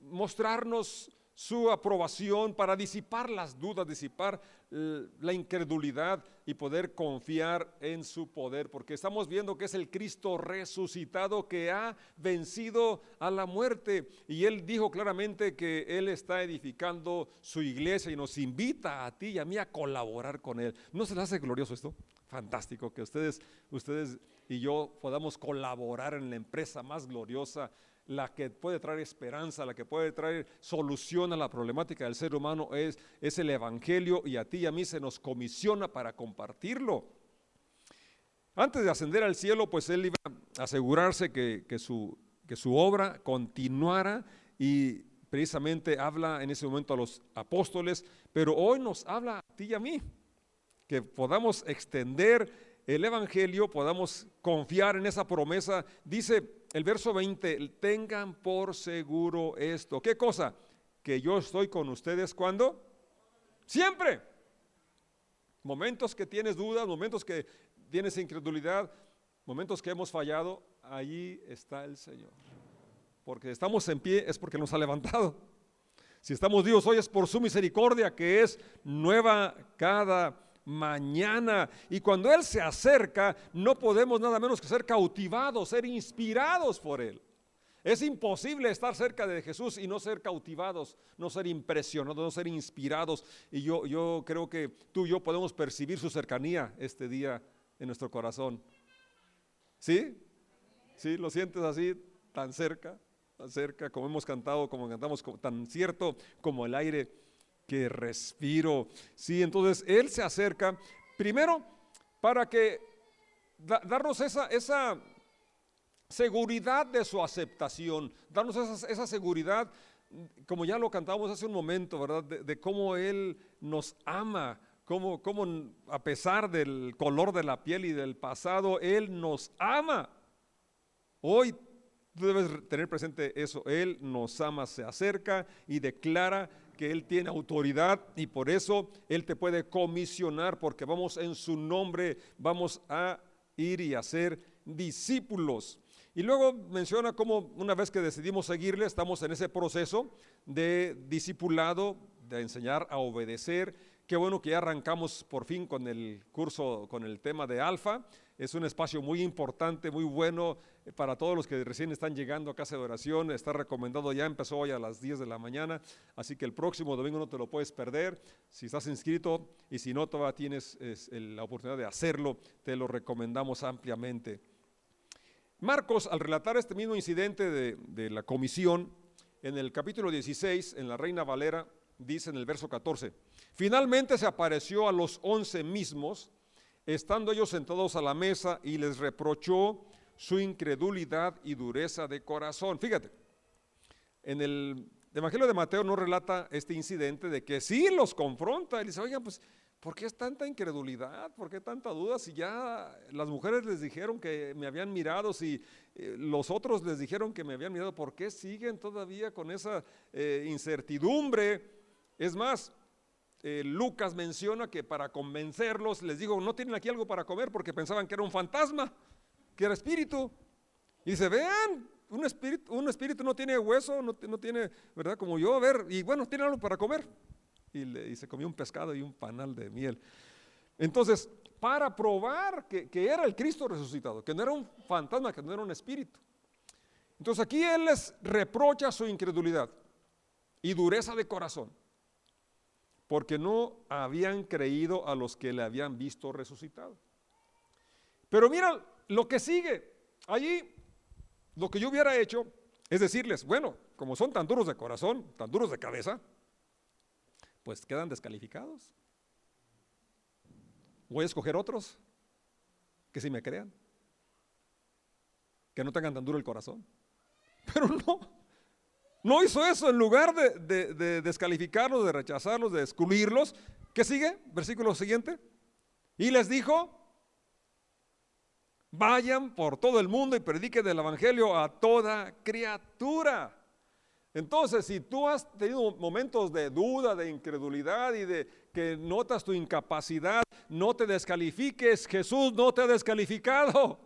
mostrarnos 0.00 1.10
su 1.34 1.70
aprobación, 1.70 2.54
para 2.54 2.76
disipar 2.76 3.28
las 3.28 3.58
dudas, 3.58 3.86
disipar 3.86 4.40
eh, 4.70 5.06
la 5.20 5.32
incredulidad 5.32 6.24
y 6.46 6.54
poder 6.54 6.94
confiar 6.94 7.76
en 7.80 8.04
su 8.04 8.30
poder, 8.30 8.70
porque 8.70 8.94
estamos 8.94 9.28
viendo 9.28 9.56
que 9.56 9.64
es 9.64 9.74
el 9.74 9.90
Cristo 9.90 10.38
resucitado 10.38 11.48
que 11.48 11.70
ha 11.70 11.96
vencido 12.16 13.02
a 13.18 13.30
la 13.30 13.46
muerte. 13.46 14.08
Y 14.28 14.44
Él 14.44 14.64
dijo 14.64 14.90
claramente 14.90 15.56
que 15.56 15.84
Él 15.88 16.08
está 16.08 16.42
edificando 16.42 17.28
su 17.40 17.62
iglesia 17.62 18.12
y 18.12 18.16
nos 18.16 18.38
invita 18.38 19.06
a 19.06 19.16
ti 19.16 19.28
y 19.28 19.38
a 19.38 19.44
mí 19.44 19.58
a 19.58 19.70
colaborar 19.70 20.40
con 20.40 20.60
Él. 20.60 20.74
¿No 20.92 21.06
se 21.06 21.14
les 21.14 21.24
hace 21.24 21.38
glorioso 21.38 21.74
esto? 21.74 21.94
Fantástico 22.26 22.92
que 22.92 23.02
ustedes, 23.02 23.40
ustedes 23.70 24.18
y 24.48 24.60
yo 24.60 24.98
podamos 25.00 25.38
colaborar 25.38 26.14
en 26.14 26.30
la 26.30 26.36
empresa 26.36 26.82
más 26.82 27.06
gloriosa, 27.06 27.70
la 28.06 28.34
que 28.34 28.50
puede 28.50 28.80
traer 28.80 29.00
esperanza, 29.00 29.64
la 29.64 29.74
que 29.74 29.84
puede 29.84 30.12
traer 30.12 30.46
solución 30.60 31.32
a 31.32 31.36
la 31.36 31.48
problemática 31.48 32.04
del 32.04 32.14
ser 32.14 32.34
humano 32.34 32.74
es, 32.74 32.98
es 33.20 33.38
el 33.38 33.50
Evangelio 33.50 34.22
y 34.24 34.36
a 34.36 34.48
ti 34.48 34.58
y 34.58 34.66
a 34.66 34.72
mí 34.72 34.84
se 34.84 35.00
nos 35.00 35.18
comisiona 35.18 35.88
para 35.88 36.14
compartirlo. 36.14 37.06
Antes 38.54 38.84
de 38.84 38.90
ascender 38.90 39.24
al 39.24 39.34
cielo, 39.34 39.68
pues 39.68 39.88
él 39.90 40.06
iba 40.06 40.16
a 40.58 40.62
asegurarse 40.62 41.32
que, 41.32 41.64
que, 41.68 41.78
su, 41.78 42.16
que 42.46 42.56
su 42.56 42.76
obra 42.76 43.20
continuara 43.22 44.24
y 44.58 44.98
precisamente 45.30 45.98
habla 45.98 46.42
en 46.42 46.50
ese 46.50 46.66
momento 46.66 46.94
a 46.94 46.96
los 46.96 47.22
apóstoles, 47.34 48.04
pero 48.32 48.54
hoy 48.54 48.78
nos 48.78 49.04
habla 49.06 49.38
a 49.38 49.56
ti 49.56 49.64
y 49.64 49.74
a 49.74 49.80
mí, 49.80 50.00
que 50.86 51.02
podamos 51.02 51.64
extender 51.66 52.82
el 52.86 53.04
Evangelio, 53.04 53.68
podamos 53.68 54.26
confiar 54.42 54.96
en 54.96 55.06
esa 55.06 55.26
promesa. 55.26 55.84
Dice 56.04 56.42
el 56.74 56.82
verso 56.82 57.14
20, 57.14 57.68
tengan 57.80 58.34
por 58.34 58.74
seguro 58.74 59.56
esto. 59.56 60.02
¿Qué 60.02 60.16
cosa? 60.16 60.52
Que 61.04 61.20
yo 61.20 61.38
estoy 61.38 61.68
con 61.68 61.88
ustedes 61.88 62.34
cuando? 62.34 62.84
Siempre. 63.64 64.20
Momentos 65.62 66.16
que 66.16 66.26
tienes 66.26 66.56
dudas, 66.56 66.88
momentos 66.88 67.24
que 67.24 67.46
tienes 67.90 68.18
incredulidad, 68.18 68.90
momentos 69.46 69.80
que 69.80 69.90
hemos 69.90 70.10
fallado, 70.10 70.64
ahí 70.82 71.40
está 71.46 71.84
el 71.84 71.96
Señor. 71.96 72.32
Porque 73.24 73.52
estamos 73.52 73.88
en 73.88 74.00
pie 74.00 74.24
es 74.26 74.36
porque 74.36 74.58
nos 74.58 74.72
ha 74.72 74.78
levantado. 74.78 75.36
Si 76.20 76.32
estamos 76.32 76.64
vivos 76.64 76.84
hoy 76.88 76.98
es 76.98 77.08
por 77.08 77.28
su 77.28 77.40
misericordia 77.40 78.12
que 78.12 78.42
es 78.42 78.58
nueva 78.82 79.54
cada 79.76 80.43
mañana. 80.64 81.68
Y 81.90 82.00
cuando 82.00 82.32
Él 82.32 82.42
se 82.42 82.60
acerca, 82.60 83.36
no 83.52 83.78
podemos 83.78 84.20
nada 84.20 84.38
menos 84.38 84.60
que 84.60 84.66
ser 84.66 84.84
cautivados, 84.84 85.68
ser 85.68 85.84
inspirados 85.84 86.80
por 86.80 87.00
Él. 87.00 87.20
Es 87.84 88.00
imposible 88.00 88.70
estar 88.70 88.94
cerca 88.94 89.26
de 89.26 89.42
Jesús 89.42 89.76
y 89.76 89.86
no 89.86 90.00
ser 90.00 90.22
cautivados, 90.22 90.96
no 91.18 91.28
ser 91.28 91.46
impresionados, 91.46 92.16
no 92.16 92.30
ser 92.30 92.46
inspirados. 92.46 93.22
Y 93.52 93.60
yo, 93.60 93.84
yo 93.84 94.22
creo 94.26 94.48
que 94.48 94.70
tú 94.90 95.04
y 95.04 95.10
yo 95.10 95.20
podemos 95.20 95.52
percibir 95.52 95.98
su 95.98 96.08
cercanía 96.08 96.74
este 96.78 97.08
día 97.08 97.42
en 97.78 97.86
nuestro 97.86 98.10
corazón. 98.10 98.62
¿Sí? 99.78 100.18
¿Sí? 100.96 101.18
¿Lo 101.18 101.28
sientes 101.28 101.62
así, 101.62 101.94
tan 102.32 102.54
cerca? 102.54 102.98
Tan 103.36 103.50
cerca, 103.50 103.90
como 103.90 104.06
hemos 104.06 104.24
cantado, 104.24 104.66
como 104.70 104.88
cantamos, 104.88 105.22
tan 105.42 105.66
cierto 105.66 106.16
como 106.40 106.64
el 106.64 106.74
aire 106.74 107.12
que 107.66 107.88
respiro. 107.88 108.88
Sí, 109.14 109.42
entonces 109.42 109.84
Él 109.86 110.10
se 110.10 110.22
acerca 110.22 110.78
primero 111.16 111.62
para 112.20 112.48
que 112.48 112.80
darnos 113.58 114.20
esa, 114.20 114.46
esa 114.46 114.98
seguridad 116.08 116.86
de 116.86 117.04
su 117.04 117.22
aceptación, 117.22 118.12
darnos 118.30 118.56
esa, 118.56 119.06
seguridad, 119.06 119.70
como 120.46 120.64
ya 120.64 120.78
lo 120.78 120.90
cantamos 120.90 121.30
hace 121.30 121.46
un 121.46 121.52
momento, 121.52 121.98
¿verdad? 121.98 122.24
De, 122.24 122.60
cómo 122.60 122.96
Él 122.96 123.38
nos 123.60 123.96
ama, 124.04 124.60
cómo, 124.84 125.22
cómo 125.22 125.72
a 125.88 126.02
pesar 126.02 126.50
del 126.50 126.94
color 126.96 127.32
de 127.32 127.44
la 127.44 127.62
piel 127.62 127.84
y 127.84 127.92
del 127.92 128.16
pasado, 128.16 128.78
Él 128.80 129.20
nos 129.20 129.52
ama. 129.58 130.08
Hoy 131.20 131.52
tú 132.14 132.26
debes 132.26 132.68
tener 132.68 132.88
presente 132.88 133.40
eso, 133.40 133.64
Él 133.66 133.98
nos 134.00 134.40
ama, 134.40 134.66
se 134.66 134.84
acerca 134.84 135.46
y 135.66 135.80
declara 135.80 136.48
que 136.74 136.90
Él 136.90 137.04
tiene 137.04 137.30
autoridad 137.30 138.00
y 138.16 138.26
por 138.26 138.50
eso 138.50 138.90
Él 139.08 139.24
te 139.24 139.36
puede 139.36 139.68
comisionar 139.68 140.58
porque 140.58 140.84
vamos 140.84 141.16
en 141.16 141.34
su 141.34 141.56
nombre, 141.56 142.18
vamos 142.38 142.80
a 142.88 143.20
ir 143.56 143.80
y 143.80 143.94
hacer 143.94 144.38
discípulos. 144.64 145.78
Y 146.14 146.22
luego 146.22 146.52
menciona 146.52 147.12
cómo 147.12 147.38
una 147.56 147.74
vez 147.74 147.90
que 147.90 148.00
decidimos 148.00 148.46
seguirle, 148.46 148.86
estamos 148.86 149.22
en 149.22 149.32
ese 149.32 149.48
proceso 149.48 150.14
de 150.46 150.96
discipulado, 151.08 151.96
de 152.28 152.40
enseñar 152.40 152.86
a 152.90 152.98
obedecer. 152.98 153.74
Qué 154.06 154.16
bueno 154.16 154.40
que 154.40 154.50
ya 154.50 154.58
arrancamos 154.58 155.24
por 155.24 155.44
fin 155.44 155.66
con 155.66 155.88
el 155.88 156.22
curso, 156.30 156.86
con 156.88 157.04
el 157.04 157.20
tema 157.20 157.46
de 157.46 157.60
alfa. 157.60 158.06
Es 158.36 158.54
un 158.54 158.64
espacio 158.64 159.00
muy 159.00 159.22
importante, 159.22 159.90
muy 159.90 160.04
bueno 160.04 160.58
eh, 160.84 160.92
para 160.92 161.16
todos 161.16 161.36
los 161.36 161.46
que 161.46 161.62
recién 161.62 161.92
están 161.92 162.16
llegando 162.16 162.50
a 162.50 162.56
casa 162.56 162.76
de 162.76 162.82
oración. 162.82 163.30
Está 163.30 163.52
recomendado, 163.52 164.12
ya 164.12 164.26
empezó 164.26 164.58
hoy 164.58 164.72
a 164.72 164.78
las 164.78 165.00
10 165.00 165.20
de 165.20 165.26
la 165.26 165.38
mañana, 165.38 165.80
así 166.16 166.36
que 166.36 166.44
el 166.44 166.52
próximo 166.52 166.96
domingo 166.96 167.18
no 167.18 167.28
te 167.28 167.38
lo 167.38 167.46
puedes 167.46 167.70
perder. 167.70 168.20
Si 168.50 168.66
estás 168.66 168.86
inscrito 168.88 169.48
y 169.70 169.78
si 169.78 169.94
no 169.94 170.08
todavía 170.08 170.34
tienes 170.34 170.76
la 171.10 171.44
oportunidad 171.44 171.78
de 171.78 171.84
hacerlo, 171.84 172.38
te 172.64 172.74
lo 172.74 172.88
recomendamos 172.88 173.62
ampliamente. 173.62 174.40
Marcos, 175.60 176.08
al 176.08 176.20
relatar 176.20 176.58
este 176.58 176.74
mismo 176.74 176.94
incidente 176.94 177.50
de, 177.50 178.10
la 178.10 178.22
comisión, 178.22 178.92
en 179.42 179.56
el 179.56 179.72
capítulo 179.72 180.10
16, 180.10 180.74
en 180.76 180.88
la 180.88 180.98
Reina 180.98 181.24
Valera, 181.24 181.66
dice 181.96 182.28
en 182.30 182.36
el 182.36 182.44
verso 182.44 182.68
14, 182.68 183.14
finalmente 183.54 184.18
se 184.18 184.26
apareció 184.26 184.88
a 184.88 184.92
los 184.92 185.20
once 185.22 185.62
mismos, 185.64 186.30
estando 186.86 187.32
ellos 187.32 187.50
sentados 187.50 187.96
a 187.96 188.02
la 188.02 188.14
mesa 188.14 188.60
y 188.62 188.78
les 188.78 188.98
reprochó 188.98 189.84
su 190.16 190.38
incredulidad 190.38 191.34
y 191.44 191.54
dureza 191.54 192.06
de 192.06 192.22
corazón. 192.22 192.78
Fíjate, 192.78 193.10
en 194.22 194.40
el 194.40 194.88
Evangelio 195.12 195.46
de 195.46 195.54
Mateo 195.54 195.84
no 195.84 195.96
relata 195.96 196.48
este 196.50 196.74
incidente 196.74 197.28
de 197.28 197.44
que 197.44 197.60
sí 197.60 197.88
los 197.94 198.14
confronta 198.14 198.82
y 198.82 198.86
dice, 198.86 199.00
oigan, 199.00 199.22
pues 199.22 199.40
¿Por 199.84 199.94
qué 199.94 200.06
es 200.06 200.16
tanta 200.16 200.46
incredulidad? 200.46 201.34
¿Por 201.34 201.50
qué 201.50 201.60
tanta 201.60 201.90
duda? 201.90 202.18
Si 202.18 202.32
ya 202.32 202.98
las 203.10 203.28
mujeres 203.28 203.66
les 203.66 203.82
dijeron 203.82 204.18
que 204.18 204.54
me 204.56 204.66
habían 204.66 204.90
mirado, 204.90 205.34
si 205.34 205.62
eh, 205.94 206.16
los 206.18 206.50
otros 206.50 206.82
les 206.84 206.98
dijeron 206.98 207.34
que 207.34 207.44
me 207.44 207.52
habían 207.52 207.70
mirado, 207.70 207.94
¿por 207.94 208.14
qué 208.14 208.30
siguen 208.30 208.78
todavía 208.78 209.30
con 209.30 209.50
esa 209.50 209.84
eh, 210.10 210.46
incertidumbre? 210.48 211.70
Es 212.16 212.34
más, 212.34 212.72
eh, 213.46 213.62
Lucas 213.62 214.14
menciona 214.14 214.70
que 214.70 214.82
para 214.82 215.10
convencerlos 215.10 216.00
les 216.00 216.18
digo, 216.18 216.40
no 216.40 216.54
tienen 216.54 216.74
aquí 216.74 216.88
algo 216.88 217.06
para 217.06 217.24
comer 217.24 217.52
porque 217.52 217.74
pensaban 217.74 218.06
que 218.06 218.14
era 218.14 218.22
un 218.22 218.30
fantasma, 218.30 218.90
que 219.54 219.66
era 219.66 219.74
espíritu. 219.74 220.32
Y 221.04 221.10
dice, 221.10 221.28
vean, 221.28 221.86
un 222.08 222.24
espíritu, 222.24 222.72
un 222.72 222.88
espíritu 222.88 223.22
no 223.22 223.34
tiene 223.34 223.58
hueso, 223.58 224.00
no, 224.00 224.14
tiene, 224.38 224.70
¿verdad? 224.96 225.18
Como 225.18 225.38
yo, 225.38 225.52
a 225.52 225.60
ver, 225.60 225.84
y 225.90 226.02
bueno, 226.02 226.24
tiene 226.24 226.44
algo 226.44 226.56
para 226.56 226.78
comer 226.78 227.06
y, 227.74 228.16
se 228.16 228.26
comió 228.26 228.46
un 228.46 228.54
pescado 228.54 228.94
y 228.94 229.02
un 229.02 229.12
panal 229.12 229.54
de 229.54 229.68
miel. 229.68 230.00
Entonces, 230.78 231.28
para 231.60 231.94
probar 231.94 232.66
que, 232.66 232.88
era 232.94 233.26
el 233.26 233.36
Cristo 233.36 233.68
resucitado, 233.68 234.24
que 234.24 234.34
no 234.34 234.42
era 234.42 234.52
un 234.52 234.66
fantasma, 234.88 235.34
que 235.34 235.42
no 235.42 235.52
era 235.52 235.62
un 235.62 235.70
espíritu. 235.70 236.18
Entonces 237.18 237.44
aquí 237.44 237.62
Él 237.62 237.84
les 237.84 238.14
reprocha 238.22 238.90
su 238.90 239.06
incredulidad 239.06 239.68
y 240.62 240.72
dureza 240.72 241.14
de 241.14 241.28
corazón, 241.28 241.70
porque 243.06 243.38
no 243.38 243.84
habían 243.88 244.44
creído 244.44 245.06
a 245.06 245.14
los 245.14 245.36
que 245.36 245.52
le 245.52 245.62
habían 245.62 245.98
visto 245.98 246.32
resucitado. 246.32 246.96
Pero 248.28 248.48
mira 248.48 248.84
lo 249.08 249.28
que 249.28 249.38
sigue. 249.38 249.92
Allí 250.26 250.74
lo 251.56 251.70
que 251.70 251.78
yo 251.78 251.88
hubiera 251.88 252.16
hecho 252.16 252.46
es 252.90 253.00
decirles, 253.00 253.44
bueno, 253.44 253.76
como 253.96 254.16
son 254.16 254.32
tan 254.32 254.46
duros 254.46 254.66
de 254.66 254.76
corazón, 254.76 255.32
tan 255.36 255.50
duros 255.50 255.70
de 255.70 255.78
cabeza, 255.78 256.20
pues 257.62 257.84
quedan 257.86 258.08
descalificados. 258.08 258.90
Voy 261.08 261.22
a 261.22 261.26
escoger 261.26 261.56
otros 261.56 261.98
que 263.12 263.20
si 263.20 263.30
me 263.30 263.42
crean, 263.42 263.72
que 265.74 265.84
no 265.84 265.92
tengan 265.92 266.14
tan 266.14 266.24
duro 266.24 266.38
el 266.38 266.44
corazón. 266.44 266.84
Pero 267.72 267.88
no, 267.88 268.20
no 269.24 269.42
hizo 269.42 269.66
eso. 269.66 269.90
En 269.90 269.98
lugar 269.98 270.34
de, 270.34 271.22
descalificarlos, 271.22 272.04
de 272.04 272.12
rechazarlos, 272.12 272.70
de 272.72 272.82
excluirlos, 272.82 273.56
¿qué 273.92 274.04
sigue? 274.04 274.38
Versículo 274.52 274.94
siguiente. 274.94 275.40
Y 276.16 276.30
les 276.30 276.48
dijo, 276.48 276.90
vayan 278.90 279.54
por 279.56 279.78
todo 279.78 279.98
el 279.98 280.08
mundo 280.08 280.36
y 280.36 280.40
prediquen 280.40 280.86
el 280.86 280.98
Evangelio 280.98 281.58
a 281.58 281.68
toda 281.68 282.32
criatura. 282.44 283.52
Entonces, 284.34 284.84
si 284.84 285.00
tú 285.00 285.26
has 285.26 285.50
tenido 285.56 285.96
momentos 285.96 286.52
de 286.52 286.68
duda, 286.68 287.14
de 287.14 287.30
incredulidad 287.30 288.12
y 288.12 288.26
de 288.26 288.46
que 288.72 288.96
notas 288.96 289.42
tu 289.42 289.54
incapacidad, 289.54 290.42
no 290.68 290.94
te 290.94 291.06
descalifiques, 291.06 292.06
Jesús 292.06 292.52
no 292.52 292.74
te 292.74 292.82
ha 292.82 292.86
descalificado. 292.86 293.98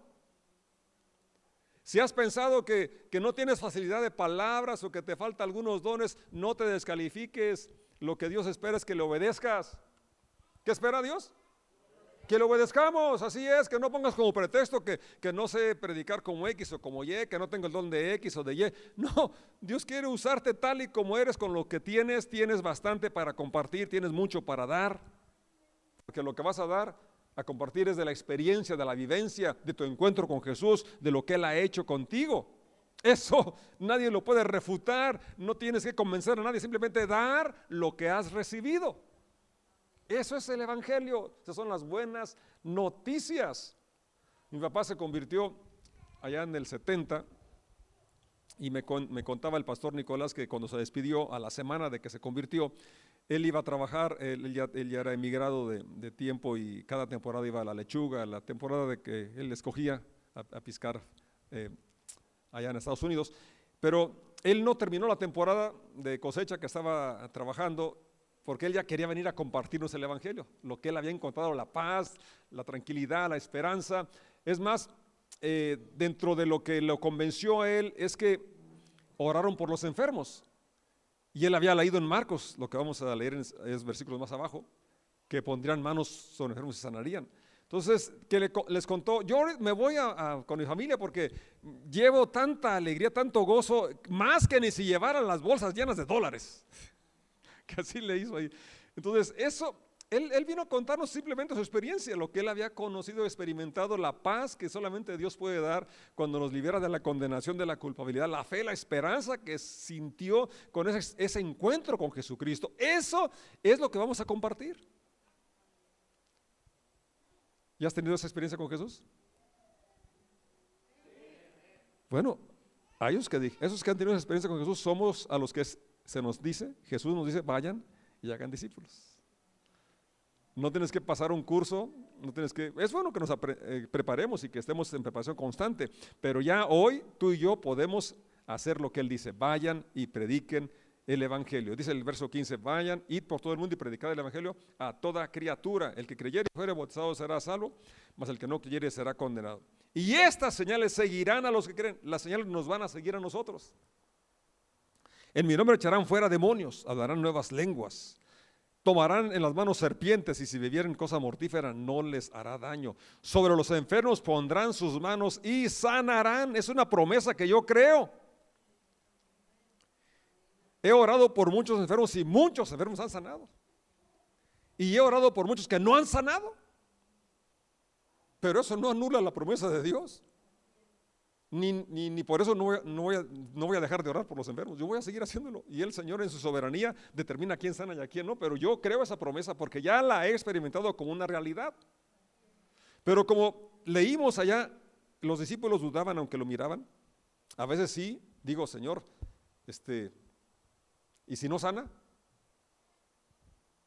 Si 1.88 1.98
has 2.00 2.12
pensado 2.12 2.66
que, 2.66 3.08
no 3.18 3.32
tienes 3.32 3.60
facilidad 3.60 4.02
de 4.02 4.10
palabras 4.10 4.84
o 4.84 4.92
que 4.92 5.00
te 5.00 5.16
faltan 5.16 5.48
algunos 5.48 5.80
dones, 5.80 6.18
no 6.30 6.54
te 6.54 6.64
descalifiques. 6.64 7.70
Lo 7.98 8.18
que 8.18 8.28
Dios 8.28 8.46
espera 8.46 8.76
es 8.76 8.84
que 8.84 8.94
le 8.94 9.00
obedezcas. 9.00 9.78
¿Qué 10.64 10.70
espera 10.70 11.00
Dios? 11.00 11.32
Que 12.26 12.38
lo 12.38 12.46
obedezcamos, 12.46 13.22
así 13.22 13.48
es, 13.48 13.70
que 13.70 13.78
no 13.78 13.90
pongas 13.90 14.14
como 14.14 14.34
pretexto 14.34 14.84
que, 14.84 15.00
que, 15.18 15.32
no 15.32 15.48
sé 15.48 15.74
predicar 15.76 16.22
como 16.22 16.46
X 16.48 16.74
o 16.74 16.78
como 16.78 17.04
Y, 17.04 17.26
que 17.26 17.38
no 17.38 17.48
tengo 17.48 17.68
el 17.68 17.72
don 17.72 17.88
de 17.88 18.12
X 18.16 18.36
o 18.36 18.44
de 18.44 18.52
Y. 18.52 18.72
No, 18.96 19.32
Dios 19.58 19.86
quiere 19.86 20.08
usarte 20.08 20.52
tal 20.52 20.82
y 20.82 20.88
como 20.88 21.16
eres, 21.16 21.38
con 21.38 21.54
lo 21.54 21.68
que 21.68 21.80
tienes, 21.80 22.28
tienes 22.28 22.60
bastante 22.60 23.10
para 23.10 23.32
compartir, 23.32 23.88
tienes 23.88 24.12
mucho 24.12 24.42
para 24.42 24.66
dar. 24.66 25.00
Porque 26.04 26.22
lo 26.22 26.34
que 26.34 26.42
vas 26.42 26.58
a 26.58 26.66
dar, 26.66 27.07
a 27.38 27.44
compartir 27.44 27.88
es 27.88 27.96
de 27.96 28.04
la 28.04 28.10
experiencia, 28.10 28.74
de 28.74 28.84
la 28.84 28.96
vivencia, 28.96 29.56
de 29.62 29.72
tu 29.72 29.84
encuentro 29.84 30.26
con 30.26 30.42
Jesús, 30.42 30.84
de 30.98 31.12
lo 31.12 31.24
que 31.24 31.34
Él 31.34 31.44
ha 31.44 31.56
hecho 31.56 31.86
contigo. 31.86 32.50
Eso 33.00 33.54
nadie 33.78 34.10
lo 34.10 34.24
puede 34.24 34.42
refutar, 34.42 35.20
no 35.36 35.56
tienes 35.56 35.84
que 35.84 35.94
convencer 35.94 36.36
a 36.36 36.42
nadie, 36.42 36.58
simplemente 36.58 37.06
dar 37.06 37.54
lo 37.68 37.96
que 37.96 38.10
has 38.10 38.32
recibido. 38.32 39.00
Eso 40.08 40.34
es 40.34 40.48
el 40.48 40.62
Evangelio, 40.62 41.36
esas 41.40 41.54
son 41.54 41.68
las 41.68 41.84
buenas 41.84 42.36
noticias. 42.64 43.76
Mi 44.50 44.58
papá 44.58 44.82
se 44.82 44.96
convirtió 44.96 45.54
allá 46.20 46.42
en 46.42 46.56
el 46.56 46.66
70 46.66 47.24
y 48.58 48.70
me, 48.70 48.82
contaba 48.82 49.56
el 49.56 49.64
pastor 49.64 49.94
Nicolás 49.94 50.34
que 50.34 50.48
cuando 50.48 50.68
se 50.68 50.76
despidió 50.76 51.32
a 51.32 51.38
la 51.38 51.50
semana 51.50 51.90
de 51.90 52.00
que 52.00 52.10
se 52.10 52.20
convirtió, 52.20 52.72
él 53.28 53.46
iba 53.46 53.60
a 53.60 53.62
trabajar, 53.62 54.16
él, 54.20 54.52
ya, 54.52 54.68
era 54.74 55.12
emigrado 55.12 55.68
de, 55.68 56.10
tiempo 56.10 56.56
y 56.56 56.82
cada 56.84 57.06
temporada 57.06 57.46
iba 57.46 57.60
a 57.60 57.64
la 57.64 57.74
lechuga, 57.74 58.26
la 58.26 58.40
temporada 58.40 58.86
de 58.86 59.00
que 59.00 59.32
él 59.36 59.52
escogía 59.52 60.02
a, 60.34 60.60
piscar 60.60 61.00
eh, 61.50 61.70
allá 62.52 62.70
en 62.70 62.76
Estados 62.76 63.02
Unidos, 63.02 63.32
pero 63.80 64.34
él 64.42 64.64
no 64.64 64.76
terminó 64.76 65.06
la 65.06 65.16
temporada 65.16 65.72
de 65.94 66.18
cosecha 66.18 66.58
que 66.58 66.66
estaba 66.66 67.30
trabajando 67.32 67.98
porque 68.44 68.64
él 68.64 68.72
ya 68.72 68.84
quería 68.84 69.06
venir 69.06 69.28
a 69.28 69.34
compartirnos 69.34 69.92
el 69.92 70.02
Evangelio, 70.02 70.46
lo 70.62 70.80
que 70.80 70.88
él 70.88 70.96
había 70.96 71.10
encontrado, 71.10 71.52
la 71.52 71.66
paz, 71.66 72.14
la 72.50 72.64
tranquilidad, 72.64 73.28
la 73.28 73.36
esperanza. 73.36 74.08
Es 74.42 74.58
más, 74.58 74.88
eh, 75.40 75.76
dentro 75.94 76.34
de 76.34 76.46
lo 76.46 76.62
que 76.62 76.80
lo 76.80 76.98
convenció 76.98 77.62
a 77.62 77.70
él 77.70 77.94
es 77.96 78.16
que 78.16 78.40
oraron 79.16 79.56
por 79.56 79.68
los 79.68 79.84
enfermos. 79.84 80.44
Y 81.32 81.44
él 81.44 81.54
había 81.54 81.74
leído 81.74 81.98
en 81.98 82.04
Marcos, 82.04 82.56
lo 82.58 82.68
que 82.68 82.76
vamos 82.76 83.00
a 83.02 83.14
leer 83.14 83.34
en, 83.34 83.40
es 83.40 83.84
versículos 83.84 84.18
más 84.18 84.32
abajo, 84.32 84.64
que 85.28 85.42
pondrían 85.42 85.80
manos 85.80 86.08
sobre 86.08 86.52
enfermos 86.52 86.76
y 86.78 86.80
sanarían. 86.80 87.28
Entonces, 87.62 88.10
que 88.30 88.50
les 88.68 88.86
contó, 88.86 89.20
yo 89.20 89.44
me 89.60 89.72
voy 89.72 89.94
con 90.46 90.58
mi 90.58 90.64
familia 90.64 90.96
porque 90.96 91.30
llevo 91.90 92.26
tanta 92.26 92.76
alegría, 92.76 93.12
tanto 93.12 93.42
gozo, 93.42 93.90
más 94.08 94.48
que 94.48 94.58
ni 94.58 94.70
si 94.70 94.84
llevaran 94.84 95.26
las 95.26 95.42
bolsas 95.42 95.74
llenas 95.74 95.96
de 95.96 96.04
dólares. 96.04 96.64
Que 97.66 97.82
así 97.82 98.00
le 98.00 98.16
hizo 98.16 98.34
ahí. 98.34 98.48
Entonces, 98.96 99.34
eso, 99.36 99.78
él, 100.10 100.44
vino 100.46 100.62
a 100.62 100.68
contarnos 100.68 101.10
simplemente 101.10 101.54
su 101.54 101.60
experiencia, 101.60 102.16
lo 102.16 102.30
que 102.30 102.40
él 102.40 102.48
había 102.48 102.74
conocido, 102.74 103.24
experimentado, 103.24 103.98
la 103.98 104.22
paz 104.22 104.56
que 104.56 104.68
solamente 104.68 105.18
Dios 105.18 105.36
puede 105.36 105.60
dar 105.60 105.86
cuando 106.14 106.38
nos 106.38 106.50
libera 106.50 106.80
de 106.80 106.88
la 106.88 107.00
condenación, 107.00 107.58
de 107.58 107.66
la 107.66 107.76
culpabilidad, 107.76 108.26
la 108.26 108.42
fe, 108.42 108.64
la 108.64 108.72
esperanza 108.72 109.36
que 109.36 109.58
sintió 109.58 110.48
con 110.72 110.88
ese, 110.88 111.40
encuentro 111.40 111.98
con 111.98 112.10
Jesucristo. 112.10 112.72
Eso 112.78 113.30
es 113.62 113.78
lo 113.78 113.90
que 113.90 113.98
vamos 113.98 114.18
a 114.20 114.24
compartir. 114.24 114.78
¿Ya 117.78 117.86
has 117.86 117.94
tenido 117.94 118.14
esa 118.14 118.26
experiencia 118.26 118.56
con 118.56 118.70
Jesús? 118.70 119.02
Bueno, 122.08 122.38
a 122.98 123.10
ellos 123.10 123.28
que, 123.28 123.52
esos 123.60 123.84
que 123.84 123.90
han 123.90 123.98
tenido 123.98 124.14
esa 124.14 124.22
experiencia 124.22 124.48
con 124.48 124.58
Jesús 124.58 124.80
somos 124.80 125.26
a 125.28 125.36
los 125.36 125.52
que 125.52 125.62
se 125.64 126.22
nos 126.22 126.40
dice, 126.40 126.74
Jesús 126.84 127.14
nos 127.14 127.26
dice, 127.26 127.42
vayan 127.42 127.84
y 128.22 128.32
hagan 128.32 128.50
discípulos. 128.50 129.17
No 130.58 130.72
tienes 130.72 130.90
que 130.90 131.00
pasar 131.00 131.30
un 131.30 131.44
curso, 131.44 131.88
no 132.20 132.32
tienes 132.32 132.52
que, 132.52 132.72
es 132.78 132.92
bueno 132.92 133.12
que 133.12 133.20
nos 133.20 133.30
eh, 133.30 133.86
preparemos 133.88 134.42
y 134.42 134.48
que 134.48 134.58
estemos 134.58 134.92
en 134.92 135.04
preparación 135.04 135.36
constante, 135.36 135.88
pero 136.20 136.40
ya 136.40 136.66
hoy 136.66 137.04
tú 137.16 137.32
y 137.32 137.38
yo 137.38 137.60
podemos 137.60 138.16
hacer 138.44 138.80
lo 138.80 138.90
que 138.90 138.98
Él 138.98 139.08
dice, 139.08 139.30
vayan 139.30 139.86
y 139.94 140.08
prediquen 140.08 140.68
el 141.06 141.22
Evangelio. 141.22 141.76
Dice 141.76 141.92
el 141.92 142.02
verso 142.02 142.28
15, 142.28 142.56
vayan, 142.56 143.04
id 143.06 143.22
por 143.22 143.40
todo 143.40 143.52
el 143.52 143.58
mundo 143.60 143.74
y 143.74 143.78
predicad 143.78 144.10
el 144.10 144.18
Evangelio 144.18 144.56
a 144.78 144.92
toda 144.92 145.30
criatura. 145.30 145.92
El 145.96 146.08
que 146.08 146.16
creyere 146.16 146.48
y 146.52 146.56
fuere 146.56 146.72
bautizado 146.72 147.14
será 147.14 147.38
salvo, 147.38 147.72
mas 148.16 148.28
el 148.28 148.36
que 148.36 148.48
no 148.48 148.60
creyere 148.60 148.90
será 148.90 149.14
condenado. 149.14 149.62
Y 149.94 150.14
estas 150.14 150.54
señales 150.54 150.92
seguirán 150.92 151.46
a 151.46 151.52
los 151.52 151.68
que 151.68 151.74
creen. 151.76 152.00
Las 152.02 152.22
señales 152.22 152.48
nos 152.48 152.66
van 152.66 152.82
a 152.82 152.88
seguir 152.88 153.14
a 153.14 153.20
nosotros. 153.20 153.76
En 155.32 155.46
mi 155.46 155.56
nombre 155.56 155.76
echarán 155.76 156.04
fuera 156.04 156.28
demonios, 156.28 156.84
hablarán 156.88 157.22
nuevas 157.22 157.52
lenguas. 157.52 158.18
Tomarán 158.88 159.32
en 159.32 159.42
las 159.42 159.54
manos 159.54 159.76
serpientes 159.76 160.40
y 160.40 160.46
si 160.46 160.56
bebieren 160.56 160.94
cosa 160.94 161.18
mortífera 161.18 161.74
no 161.74 162.00
les 162.00 162.32
hará 162.32 162.56
daño. 162.56 162.96
Sobre 163.20 163.54
los 163.54 163.70
enfermos 163.70 164.18
pondrán 164.18 164.72
sus 164.72 164.98
manos 164.98 165.42
y 165.44 165.68
sanarán. 165.68 166.56
Es 166.56 166.70
una 166.70 166.88
promesa 166.88 167.34
que 167.34 167.46
yo 167.46 167.66
creo. 167.66 168.10
He 170.82 170.90
orado 170.90 171.34
por 171.34 171.50
muchos 171.50 171.78
enfermos 171.78 172.16
y 172.16 172.24
muchos 172.24 172.72
enfermos 172.72 172.98
han 172.98 173.10
sanado. 173.10 173.46
Y 174.78 174.96
he 174.96 175.00
orado 175.00 175.34
por 175.34 175.46
muchos 175.46 175.68
que 175.68 175.78
no 175.78 175.94
han 175.94 176.06
sanado. 176.06 176.54
Pero 178.40 178.62
eso 178.62 178.74
no 178.74 178.88
anula 178.88 179.20
la 179.20 179.34
promesa 179.34 179.68
de 179.68 179.82
Dios. 179.82 180.22
Ni, 181.50 181.72
ni, 181.72 182.22
por 182.24 182.42
eso 182.42 182.54
no 182.54 182.64
voy, 182.64 182.78
no, 182.84 183.02
voy 183.02 183.16
a, 183.16 183.22
no 183.54 183.66
voy, 183.66 183.76
a, 183.76 183.80
dejar 183.80 184.02
de 184.02 184.10
orar 184.10 184.26
por 184.26 184.36
los 184.36 184.48
enfermos. 184.48 184.78
Yo 184.78 184.86
voy 184.86 184.98
a 184.98 185.02
seguir 185.02 185.22
haciéndolo. 185.22 185.64
Y 185.68 185.80
el 185.82 185.92
Señor 185.92 186.20
en 186.22 186.28
su 186.28 186.38
soberanía 186.38 186.94
determina 187.14 187.56
quién 187.56 187.72
sana 187.72 187.94
y 187.94 188.00
a 188.00 188.06
quién 188.06 188.26
no. 188.26 188.36
Pero 188.36 188.56
yo 188.56 188.80
creo 188.80 189.02
esa 189.02 189.18
promesa 189.18 189.54
porque 189.54 189.80
ya 189.80 190.02
la 190.02 190.28
he 190.28 190.32
experimentado 190.32 190.94
como 190.94 191.10
una 191.10 191.26
realidad. 191.26 191.74
Pero 193.02 193.26
como 193.26 193.80
leímos 193.86 194.38
allá, 194.38 194.70
los 195.22 195.40
discípulos 195.40 195.80
dudaban 195.80 196.18
aunque 196.18 196.36
lo 196.36 196.44
miraban. 196.44 196.86
A 197.56 197.64
veces 197.64 197.90
sí, 197.90 198.20
digo, 198.42 198.66
Señor, 198.66 199.02
este, 199.66 200.12
¿Y 201.28 201.36
si 201.36 201.48
no 201.48 201.58
sana? 201.58 201.88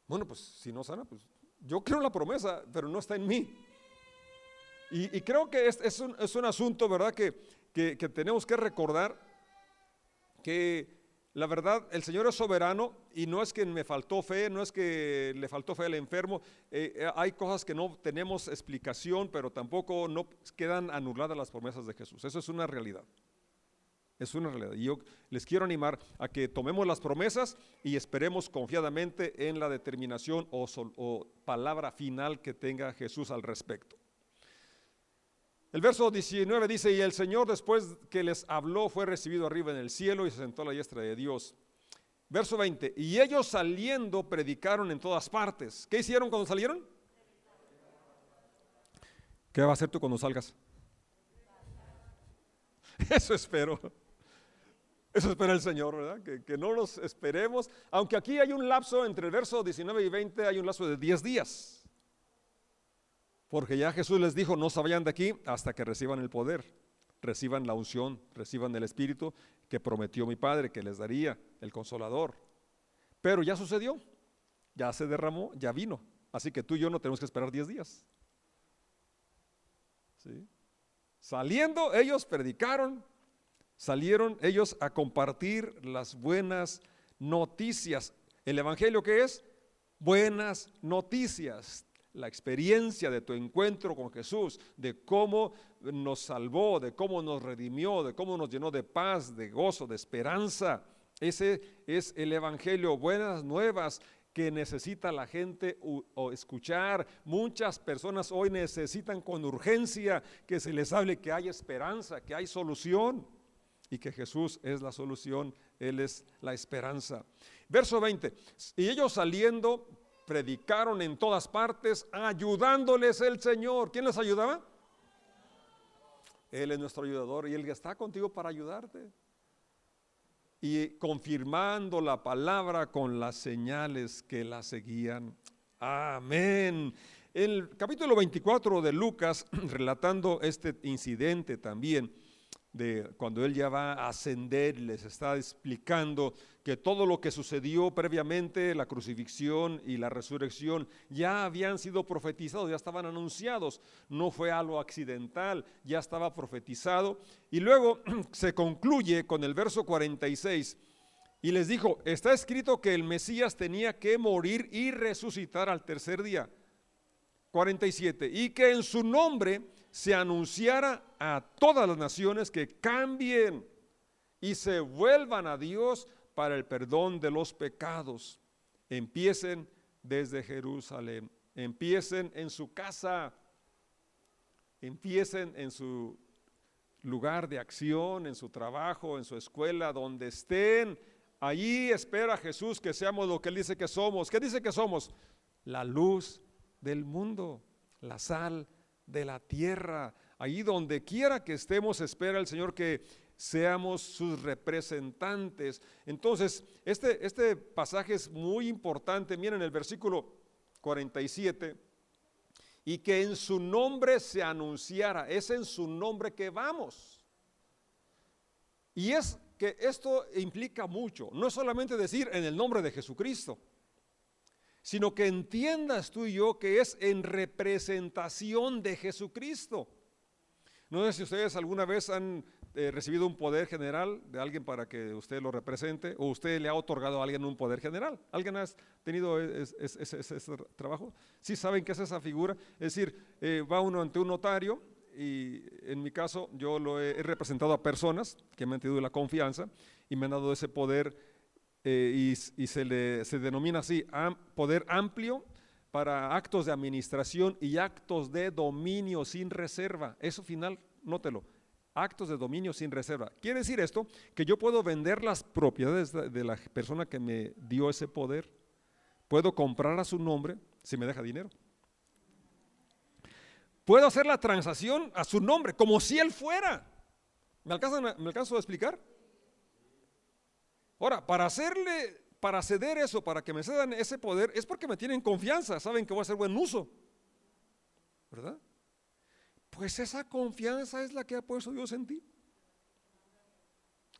Bueno, 0.06 0.26
pues 0.26 0.38
si 0.38 0.72
no 0.72 0.84
sana, 0.84 1.04
pues 1.04 1.22
yo 1.60 1.82
creo 1.82 2.00
la 2.00 2.10
promesa, 2.10 2.62
pero 2.72 2.88
no 2.88 3.00
está 3.00 3.16
en 3.16 3.26
mí. 3.26 3.52
Y, 4.92 5.22
creo 5.22 5.50
que 5.50 5.66
es, 5.66 6.00
un, 6.00 6.44
asunto, 6.44 6.88
¿verdad? 6.88 7.14
Que, 7.14 7.32
tenemos 8.08 8.44
que 8.44 8.56
recordar 8.56 9.18
que 10.42 11.00
la 11.34 11.46
verdad, 11.46 11.86
el 11.92 12.02
Señor 12.02 12.26
es 12.26 12.34
soberano 12.34 12.94
y 13.14 13.26
no 13.26 13.40
es 13.40 13.54
que 13.54 13.64
me 13.64 13.84
faltó 13.84 14.20
fe, 14.22 14.50
no 14.50 14.60
es 14.60 14.70
que 14.70 15.32
le 15.34 15.48
faltó 15.48 15.74
fe 15.74 15.86
al 15.86 15.94
enfermo. 15.94 16.42
Eh, 16.70 16.92
eh, 16.94 17.10
hay 17.16 17.32
cosas 17.32 17.64
que 17.64 17.74
no 17.74 17.98
tenemos 18.02 18.48
explicación, 18.48 19.30
pero 19.32 19.50
tampoco 19.50 20.06
quedan 20.54 20.90
anuladas 20.90 21.38
las 21.38 21.50
promesas 21.50 21.86
de 21.86 21.94
Jesús. 21.94 22.22
Eso 22.22 22.38
es 22.38 22.48
una 22.50 22.66
realidad. 22.66 23.04
Es 24.18 24.34
una 24.34 24.50
realidad. 24.50 24.74
Y 24.74 24.84
yo 24.84 24.98
les 25.30 25.46
quiero 25.46 25.64
animar 25.64 25.98
a 26.18 26.28
que 26.28 26.48
tomemos 26.48 26.86
las 26.86 27.00
promesas 27.00 27.56
y 27.82 27.96
esperemos 27.96 28.50
confiadamente 28.50 29.48
en 29.48 29.58
la 29.58 29.70
determinación 29.70 30.46
o, 30.50 31.26
palabra 31.46 31.92
final 31.92 32.42
que 32.42 32.52
tenga 32.52 32.92
Jesús 32.92 33.30
al 33.30 33.42
respecto. 33.42 34.01
El 35.72 35.80
verso 35.80 36.10
19 36.10 36.68
dice, 36.68 36.92
y 36.92 37.00
el 37.00 37.12
Señor 37.12 37.46
después 37.46 37.96
que 38.10 38.22
les 38.22 38.44
habló 38.46 38.90
fue 38.90 39.06
recibido 39.06 39.46
arriba 39.46 39.72
en 39.72 39.78
el 39.78 39.88
cielo 39.88 40.26
y 40.26 40.30
se 40.30 40.36
sentó 40.36 40.62
a 40.62 40.64
la 40.66 40.72
diestra 40.72 41.00
de 41.00 41.16
Dios. 41.16 41.54
Verso 42.28 42.58
20, 42.58 42.94
y 42.96 43.18
ellos 43.18 43.46
saliendo 43.48 44.22
predicaron 44.28 44.90
en 44.90 45.00
todas 45.00 45.28
partes. 45.30 45.86
¿Qué 45.90 45.98
hicieron 45.98 46.28
cuando 46.28 46.46
salieron? 46.46 46.86
¿Qué 49.50 49.62
va 49.62 49.70
a 49.70 49.72
hacer 49.72 49.88
tú 49.88 49.98
cuando 49.98 50.18
salgas? 50.18 50.54
Eso 53.10 53.34
espero. 53.34 53.80
Eso 55.12 55.30
espera 55.30 55.52
el 55.52 55.60
Señor, 55.60 55.94
¿verdad? 55.96 56.42
Que, 56.44 56.56
no 56.56 56.74
nos 56.74 56.96
esperemos, 56.98 57.70
aunque 57.90 58.16
aquí 58.16 58.38
hay 58.38 58.52
un 58.52 58.66
lapso 58.66 59.04
entre 59.04 59.26
el 59.26 59.30
verso 59.30 59.62
19 59.62 60.02
y 60.02 60.08
20, 60.08 60.46
hay 60.46 60.58
un 60.58 60.64
lapso 60.64 60.86
de 60.86 60.96
10 60.96 61.22
días. 61.22 61.81
Porque 63.52 63.76
ya 63.76 63.92
Jesús 63.92 64.18
les 64.18 64.34
dijo, 64.34 64.56
no 64.56 64.70
se 64.70 64.80
vayan 64.80 65.04
de 65.04 65.10
aquí 65.10 65.34
hasta 65.44 65.74
que 65.74 65.84
reciban 65.84 66.18
el 66.20 66.30
poder, 66.30 66.64
reciban 67.20 67.66
la 67.66 67.74
unción, 67.74 68.18
reciban 68.32 68.74
el 68.74 68.82
Espíritu 68.82 69.34
que 69.68 69.78
prometió 69.78 70.26
mi 70.26 70.36
Padre 70.36 70.72
que 70.72 70.82
les 70.82 70.96
daría, 70.96 71.38
el 71.60 71.70
consolador. 71.70 72.34
Pero 73.20 73.42
ya 73.42 73.54
sucedió, 73.54 74.00
ya 74.74 74.90
se 74.94 75.06
derramó, 75.06 75.52
ya 75.52 75.70
vino. 75.70 76.00
Así 76.32 76.50
que 76.50 76.62
tú 76.62 76.76
y 76.76 76.78
yo 76.78 76.88
no 76.88 76.98
tenemos 76.98 77.18
que 77.20 77.26
esperar 77.26 77.52
10 77.52 77.68
días. 77.68 78.06
Saliendo, 81.20 81.92
ellos 81.92 82.24
predicaron, 82.24 83.04
salieron 83.76 84.38
ellos 84.40 84.78
a 84.80 84.88
compartir 84.88 85.74
las 85.84 86.14
buenas 86.14 86.80
noticias. 87.18 88.14
¿El 88.46 88.58
Evangelio 88.58 89.02
qué 89.02 89.24
es? 89.24 89.44
Buenas 89.98 90.72
noticias. 90.80 91.84
La 92.14 92.28
experiencia 92.28 93.10
de 93.10 93.22
tu 93.22 93.32
encuentro 93.32 93.96
con 93.96 94.10
Jesús, 94.10 94.60
de 94.76 95.02
cómo 95.04 95.54
nos 95.80 96.20
salvó, 96.20 96.78
de 96.78 96.94
cómo 96.94 97.22
nos 97.22 97.42
redimió, 97.42 98.02
de 98.02 98.14
cómo 98.14 98.36
nos 98.36 98.50
llenó 98.50 98.70
de 98.70 98.82
paz, 98.82 99.34
de 99.34 99.48
gozo, 99.48 99.86
de 99.86 99.96
esperanza. 99.96 100.84
Ese 101.20 101.82
es 101.86 102.12
el 102.16 102.32
Evangelio, 102.32 102.98
buenas 102.98 103.42
nuevas 103.42 104.00
que 104.32 104.50
necesita 104.50 105.12
la 105.12 105.26
gente 105.26 105.78
o 105.80 106.32
escuchar. 106.32 107.06
Muchas 107.24 107.78
personas 107.78 108.32
hoy 108.32 108.50
necesitan 108.50 109.20
con 109.20 109.44
urgencia 109.44 110.22
que 110.46 110.58
se 110.58 110.72
les 110.72 110.92
hable 110.92 111.18
que 111.18 111.32
hay 111.32 111.48
esperanza, 111.48 112.22
que 112.22 112.34
hay 112.34 112.46
solución 112.46 113.26
y 113.90 113.98
que 113.98 114.10
Jesús 114.10 114.58
es 114.62 114.80
la 114.80 114.90
solución, 114.90 115.54
Él 115.78 116.00
es 116.00 116.24
la 116.40 116.54
esperanza. 116.54 117.26
Verso 117.68 118.00
20, 118.00 118.32
y 118.76 118.88
ellos 118.88 119.12
saliendo 119.12 119.86
predicaron 120.26 121.02
en 121.02 121.16
todas 121.16 121.48
partes, 121.48 122.06
ayudándoles 122.12 123.20
el 123.20 123.40
Señor. 123.40 123.90
¿Quién 123.90 124.04
les 124.04 124.18
ayudaba? 124.18 124.60
Él 126.50 126.70
es 126.70 126.78
nuestro 126.78 127.04
ayudador 127.04 127.48
y 127.48 127.54
Él 127.54 127.68
está 127.68 127.94
contigo 127.94 128.28
para 128.28 128.50
ayudarte. 128.50 129.10
Y 130.60 130.90
confirmando 130.98 132.00
la 132.00 132.22
palabra 132.22 132.86
con 132.90 133.18
las 133.18 133.36
señales 133.36 134.22
que 134.22 134.44
la 134.44 134.62
seguían. 134.62 135.36
Amén. 135.80 136.94
El 137.34 137.70
capítulo 137.76 138.14
24 138.14 138.82
de 138.82 138.92
Lucas, 138.92 139.46
relatando 139.52 140.40
este 140.42 140.78
incidente 140.82 141.56
también, 141.56 142.12
de 142.72 143.10
cuando 143.16 143.44
él 143.44 143.54
ya 143.54 143.68
va 143.68 143.92
a 143.92 144.08
ascender, 144.08 144.78
les 144.80 145.04
está 145.04 145.36
explicando 145.36 146.34
que 146.62 146.76
todo 146.76 147.04
lo 147.04 147.20
que 147.20 147.30
sucedió 147.30 147.90
previamente, 147.90 148.74
la 148.74 148.86
crucifixión 148.86 149.82
y 149.84 149.96
la 149.96 150.08
resurrección, 150.08 150.88
ya 151.10 151.44
habían 151.44 151.78
sido 151.78 152.04
profetizados, 152.04 152.70
ya 152.70 152.76
estaban 152.76 153.04
anunciados, 153.04 153.80
no 154.08 154.30
fue 154.30 154.50
algo 154.50 154.80
accidental, 154.80 155.64
ya 155.84 155.98
estaba 155.98 156.34
profetizado. 156.34 157.20
Y 157.50 157.60
luego 157.60 158.00
se 158.32 158.54
concluye 158.54 159.26
con 159.26 159.44
el 159.44 159.54
verso 159.54 159.84
46 159.84 160.78
y 161.42 161.50
les 161.50 161.66
dijo, 161.66 161.98
está 162.04 162.32
escrito 162.32 162.80
que 162.80 162.94
el 162.94 163.02
Mesías 163.02 163.56
tenía 163.56 163.98
que 163.98 164.16
morir 164.16 164.68
y 164.70 164.92
resucitar 164.92 165.68
al 165.68 165.84
tercer 165.84 166.22
día. 166.22 166.48
47, 167.50 168.30
y 168.32 168.50
que 168.50 168.70
en 168.70 168.82
su 168.82 169.04
nombre 169.04 169.60
se 169.92 170.14
anunciara 170.14 171.04
a 171.18 171.44
todas 171.58 171.86
las 171.86 171.98
naciones 171.98 172.50
que 172.50 172.80
cambien 172.80 173.64
y 174.40 174.54
se 174.54 174.80
vuelvan 174.80 175.46
a 175.46 175.58
Dios 175.58 176.08
para 176.34 176.56
el 176.56 176.64
perdón 176.64 177.20
de 177.20 177.30
los 177.30 177.52
pecados. 177.52 178.40
Empiecen 178.88 179.68
desde 180.02 180.42
Jerusalén, 180.42 181.30
empiecen 181.54 182.32
en 182.34 182.48
su 182.48 182.72
casa, 182.72 183.34
empiecen 184.80 185.52
en 185.56 185.70
su 185.70 186.18
lugar 187.02 187.46
de 187.46 187.58
acción, 187.58 188.26
en 188.26 188.34
su 188.34 188.48
trabajo, 188.48 189.18
en 189.18 189.24
su 189.24 189.36
escuela, 189.36 189.92
donde 189.92 190.28
estén. 190.28 190.98
Allí 191.38 191.90
espera 191.90 192.38
Jesús 192.38 192.80
que 192.80 192.94
seamos 192.94 193.28
lo 193.28 193.42
que 193.42 193.50
Él 193.50 193.56
dice 193.56 193.76
que 193.76 193.88
somos. 193.88 194.30
¿Qué 194.30 194.40
dice 194.40 194.62
que 194.62 194.72
somos? 194.72 195.10
La 195.64 195.84
luz 195.84 196.40
del 196.80 197.04
mundo, 197.04 197.62
la 198.00 198.18
sal 198.18 198.66
de 199.12 199.24
la 199.24 199.38
tierra. 199.38 200.14
Allí 200.38 200.62
donde 200.62 201.04
quiera 201.04 201.44
que 201.44 201.52
estemos, 201.52 202.00
espera 202.00 202.40
el 202.40 202.46
Señor 202.46 202.74
que 202.74 203.04
seamos 203.36 204.02
sus 204.02 204.42
representantes. 204.42 205.80
Entonces, 206.06 206.64
este, 206.84 207.24
este 207.24 207.54
pasaje 207.54 208.14
es 208.14 208.28
muy 208.28 208.68
importante. 208.68 209.36
Miren 209.36 209.62
el 209.62 209.70
versículo 209.70 210.32
47. 210.80 211.76
Y 212.84 212.98
que 212.98 213.22
en 213.22 213.36
su 213.36 213.60
nombre 213.60 214.18
se 214.18 214.42
anunciara. 214.42 215.28
Es 215.28 215.50
en 215.50 215.64
su 215.64 215.86
nombre 215.86 216.32
que 216.32 216.50
vamos. 216.50 217.24
Y 218.94 219.12
es 219.12 219.38
que 219.56 219.76
esto 219.78 220.26
implica 220.34 220.86
mucho. 220.86 221.30
No 221.32 221.46
es 221.46 221.54
solamente 221.54 221.96
decir 221.96 222.28
en 222.32 222.44
el 222.44 222.56
nombre 222.56 222.82
de 222.82 222.90
Jesucristo 222.90 223.58
sino 224.82 225.14
que 225.14 225.26
entiendas 225.26 226.10
tú 226.10 226.26
y 226.26 226.34
yo 226.34 226.58
que 226.58 226.80
es 226.80 226.98
en 227.00 227.22
representación 227.22 228.82
de 228.82 228.96
Jesucristo. 228.96 229.88
No 230.90 231.04
sé 231.06 231.12
si 231.14 231.22
ustedes 231.22 231.56
alguna 231.56 231.86
vez 231.86 232.10
han 232.10 232.44
eh, 232.74 232.90
recibido 232.90 233.26
un 233.26 233.36
poder 233.36 233.66
general 233.66 234.20
de 234.30 234.40
alguien 234.40 234.64
para 234.64 234.88
que 234.88 235.14
usted 235.14 235.42
lo 235.42 235.50
represente 235.50 236.14
o 236.18 236.26
usted 236.26 236.60
le 236.60 236.68
ha 236.68 236.74
otorgado 236.74 237.20
a 237.20 237.24
alguien 237.24 237.44
un 237.44 237.56
poder 237.56 237.80
general. 237.80 238.18
¿Alguien 238.30 238.56
ha 238.56 238.64
tenido 239.02 239.40
ese, 239.40 240.56
trabajo? 240.74 241.14
Sí 241.40 241.54
saben 241.54 241.84
qué 241.84 241.92
es 241.92 241.98
esa 241.98 242.20
figura. 242.20 242.56
Es 242.74 242.94
decir, 242.94 243.14
eh, 243.40 243.62
va 243.62 243.80
uno 243.80 244.00
ante 244.00 244.18
un 244.18 244.28
notario 244.28 244.82
y 245.14 245.62
en 245.82 246.02
mi 246.02 246.10
caso 246.10 246.48
yo 246.54 246.78
lo 246.78 247.00
he, 247.00 247.22
representado 247.22 247.72
a 247.72 247.82
personas 247.82 248.38
que 248.56 248.64
me 248.64 248.74
han 248.74 248.80
tenido 248.80 249.00
la 249.00 249.10
confianza 249.10 249.68
y 250.08 250.16
me 250.16 250.24
han 250.24 250.30
dado 250.30 250.52
ese 250.52 250.68
poder 250.68 251.14
eh, 251.84 252.34
y, 252.56 252.66
se, 252.66 252.84
le, 252.84 253.24
se 253.24 253.38
denomina 253.38 253.80
así 253.80 254.04
poder 254.54 254.84
amplio 254.88 255.44
para 255.90 256.34
actos 256.34 256.66
de 256.66 256.72
administración 256.72 257.56
y 257.60 257.76
actos 257.76 258.30
de 258.30 258.50
dominio 258.50 259.24
sin 259.24 259.50
reserva. 259.50 260.16
Eso 260.20 260.42
final, 260.42 260.78
nótelo, 261.02 261.44
actos 261.94 262.28
de 262.28 262.36
dominio 262.36 262.72
sin 262.72 262.90
reserva. 262.90 263.32
Quiere 263.40 263.60
decir 263.60 263.80
esto 263.80 264.06
que 264.34 264.44
yo 264.44 264.58
puedo 264.58 264.82
vender 264.82 265.22
las 265.22 265.42
propiedades 265.42 266.12
de 266.12 266.44
la 266.44 266.56
persona 266.56 267.06
que 267.06 267.18
me 267.18 267.52
dio 267.56 267.90
ese 267.90 268.08
poder, 268.08 268.50
puedo 269.28 269.54
comprar 269.54 269.98
a 269.98 270.04
su 270.04 270.18
nombre 270.18 270.56
si 270.82 270.96
me 270.96 271.06
deja 271.06 271.20
dinero. 271.20 271.50
Puedo 273.84 274.06
hacer 274.06 274.26
la 274.26 274.38
transacción 274.38 275.10
a 275.14 275.24
su 275.24 275.40
nombre 275.40 275.74
como 275.74 275.98
si 275.98 276.18
él 276.18 276.30
fuera. 276.32 276.86
¿Me, 277.64 277.76
¿Me 278.18 278.28
alcanzo 278.28 278.54
a 278.54 278.58
explicar? 278.58 278.98
Ahora, 281.02 281.26
para 281.26 281.46
hacerle, 281.46 282.16
para 282.38 282.62
ceder 282.62 282.96
eso, 282.96 283.20
para 283.20 283.42
que 283.42 283.52
me 283.52 283.64
cedan 283.64 283.92
ese 283.92 284.18
poder, 284.18 284.52
es 284.54 284.64
porque 284.64 284.86
me 284.86 284.96
tienen 284.96 285.20
confianza, 285.20 285.80
saben 285.80 286.06
que 286.06 286.14
voy 286.14 286.20
a 286.20 286.22
hacer 286.22 286.36
buen 286.36 286.56
uso. 286.56 286.88
¿Verdad? 288.30 288.56
Pues 289.70 289.98
esa 289.98 290.22
confianza 290.22 291.02
es 291.02 291.12
la 291.12 291.24
que 291.24 291.34
ha 291.34 291.42
puesto 291.42 291.72
Dios 291.72 291.90
en 291.90 292.06
ti. 292.06 292.22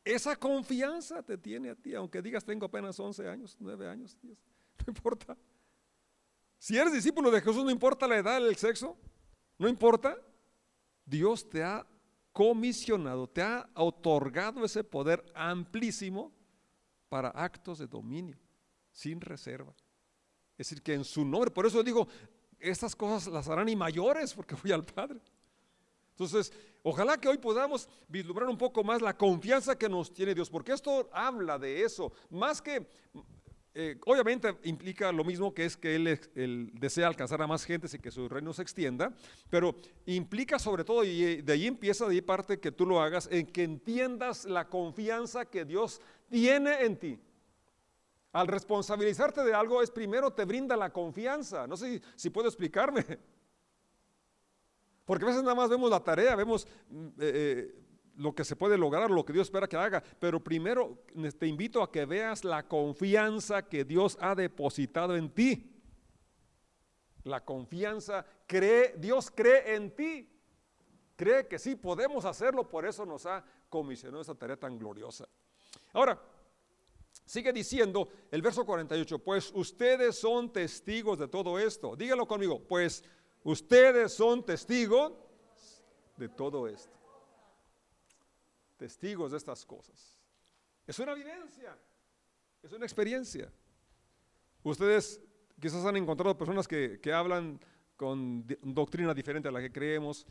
Esa 0.04 0.34
confianza 0.34 1.22
te 1.22 1.38
tiene 1.38 1.70
a 1.70 1.76
ti, 1.76 1.94
aunque 1.94 2.20
digas 2.20 2.44
tengo 2.44 2.66
apenas 2.66 2.98
11 2.98 3.28
años, 3.28 3.56
9 3.60 3.88
años, 3.88 4.18
10, 4.20 4.36
no 4.84 4.84
importa. 4.88 5.38
Si 6.58 6.76
eres 6.76 6.92
discípulo 6.92 7.30
de 7.30 7.42
Jesús, 7.42 7.64
no 7.64 7.70
importa 7.70 8.08
la 8.08 8.16
edad, 8.16 8.44
el 8.44 8.56
sexo, 8.56 8.98
no 9.56 9.68
importa. 9.68 10.18
Dios 11.06 11.48
te 11.48 11.62
ha 11.62 11.86
comisionado, 12.32 13.28
te 13.28 13.40
ha 13.40 13.70
otorgado 13.74 14.64
ese 14.64 14.82
poder 14.82 15.24
amplísimo 15.32 16.41
para 17.12 17.28
actos 17.28 17.78
de 17.78 17.86
dominio, 17.86 18.38
sin 18.90 19.20
reserva. 19.20 19.74
Es 20.52 20.66
decir, 20.66 20.82
que 20.82 20.94
en 20.94 21.04
su 21.04 21.26
nombre, 21.26 21.50
por 21.50 21.66
eso 21.66 21.82
digo, 21.82 22.08
estas 22.58 22.96
cosas 22.96 23.30
las 23.30 23.46
harán 23.48 23.68
y 23.68 23.76
mayores 23.76 24.32
porque 24.32 24.56
fui 24.56 24.72
al 24.72 24.82
Padre. 24.82 25.20
Entonces, 26.12 26.50
ojalá 26.82 27.18
que 27.18 27.28
hoy 27.28 27.36
podamos 27.36 27.86
vislumbrar 28.08 28.48
un 28.48 28.56
poco 28.56 28.82
más 28.82 29.02
la 29.02 29.14
confianza 29.14 29.76
que 29.76 29.90
nos 29.90 30.10
tiene 30.14 30.34
Dios, 30.34 30.48
porque 30.48 30.72
esto 30.72 31.10
habla 31.12 31.58
de 31.58 31.82
eso, 31.82 32.14
más 32.30 32.62
que, 32.62 32.88
eh, 33.74 33.98
obviamente 34.06 34.56
implica 34.64 35.12
lo 35.12 35.22
mismo 35.22 35.52
que 35.52 35.66
es 35.66 35.76
que 35.76 35.96
él, 35.96 36.70
desea 36.72 37.08
alcanzar 37.08 37.42
a 37.42 37.46
más 37.46 37.64
gente 37.66 37.88
y 37.92 37.98
que 37.98 38.10
su 38.10 38.26
reino 38.26 38.54
se 38.54 38.62
extienda, 38.62 39.14
pero 39.50 39.74
implica 40.06 40.58
sobre 40.58 40.84
todo, 40.84 41.04
y 41.04 41.42
de 41.42 41.52
ahí 41.52 41.66
empieza, 41.66 42.06
de 42.06 42.14
ahí 42.14 42.20
parte 42.22 42.58
que 42.58 42.72
tú 42.72 42.86
lo 42.86 43.02
hagas, 43.02 43.28
en 43.30 43.46
que 43.46 43.64
entiendas 43.64 44.46
la 44.46 44.70
confianza 44.70 45.44
que 45.44 45.66
Dios 45.66 46.00
tiene 46.32 46.82
en 46.82 46.98
ti. 46.98 47.20
Al 48.32 48.48
responsabilizarte 48.48 49.44
de 49.44 49.52
algo 49.52 49.82
es 49.82 49.90
primero 49.90 50.32
te 50.32 50.46
brinda 50.46 50.74
la 50.78 50.90
confianza. 50.90 51.66
No 51.66 51.76
sé 51.76 52.00
si, 52.16 52.30
puedo 52.30 52.48
explicarme. 52.48 53.04
Porque 55.04 55.26
a 55.26 55.28
veces 55.28 55.42
nada 55.42 55.54
más 55.54 55.68
vemos 55.68 55.90
la 55.90 56.00
tarea, 56.00 56.34
vemos 56.34 56.66
mm, 56.88 57.06
eh, 57.06 57.10
eh, 57.20 57.74
lo 58.16 58.34
que 58.34 58.44
se 58.44 58.56
puede 58.56 58.78
lograr, 58.78 59.10
lo 59.10 59.26
que 59.26 59.34
Dios 59.34 59.48
espera 59.48 59.68
que 59.68 59.76
haga. 59.76 60.02
Pero 60.18 60.42
primero 60.42 61.02
te 61.38 61.46
invito 61.46 61.82
a 61.82 61.92
que 61.92 62.06
veas 62.06 62.44
la 62.44 62.66
confianza 62.66 63.68
que 63.68 63.84
Dios 63.84 64.16
ha 64.18 64.34
depositado 64.34 65.14
en 65.14 65.28
ti. 65.28 65.70
La 67.24 67.44
confianza, 67.44 68.24
cree, 68.46 68.94
Dios 68.96 69.30
cree 69.30 69.74
en 69.74 69.94
ti. 69.94 70.30
Cree 71.14 71.46
que 71.46 71.58
sí 71.58 71.76
podemos 71.76 72.24
hacerlo, 72.24 72.66
por 72.66 72.86
eso 72.86 73.04
nos 73.04 73.26
ha 73.26 73.44
comisionado 73.68 74.22
esa 74.22 74.34
tarea 74.34 74.56
tan 74.56 74.78
gloriosa. 74.78 75.28
Ahora, 75.92 76.20
sigue 77.24 77.52
diciendo 77.52 78.08
el 78.30 78.42
verso 78.42 78.64
48, 78.64 79.18
pues 79.18 79.50
ustedes 79.54 80.18
son 80.18 80.52
testigos 80.52 81.18
de 81.18 81.28
todo 81.28 81.58
esto. 81.58 81.96
Dígalo 81.96 82.26
conmigo, 82.26 82.62
pues 82.66 83.04
ustedes 83.44 84.12
son 84.12 84.44
testigos 84.44 85.12
de 86.16 86.28
todo 86.28 86.66
esto. 86.68 86.96
Testigos 88.76 89.30
de 89.30 89.38
estas 89.38 89.64
cosas. 89.64 90.18
Es 90.86 90.98
una 90.98 91.12
evidencia, 91.12 91.78
es 92.62 92.72
una 92.72 92.84
experiencia. 92.84 93.52
Ustedes 94.62 95.20
quizás 95.60 95.84
han 95.84 95.96
encontrado 95.96 96.36
personas 96.36 96.66
que, 96.66 97.00
que 97.00 97.12
hablan 97.12 97.60
con 97.96 98.44
doctrina 98.62 99.14
diferente 99.14 99.48
a 99.48 99.52
la 99.52 99.60
que 99.60 99.70
creemos 99.70 100.26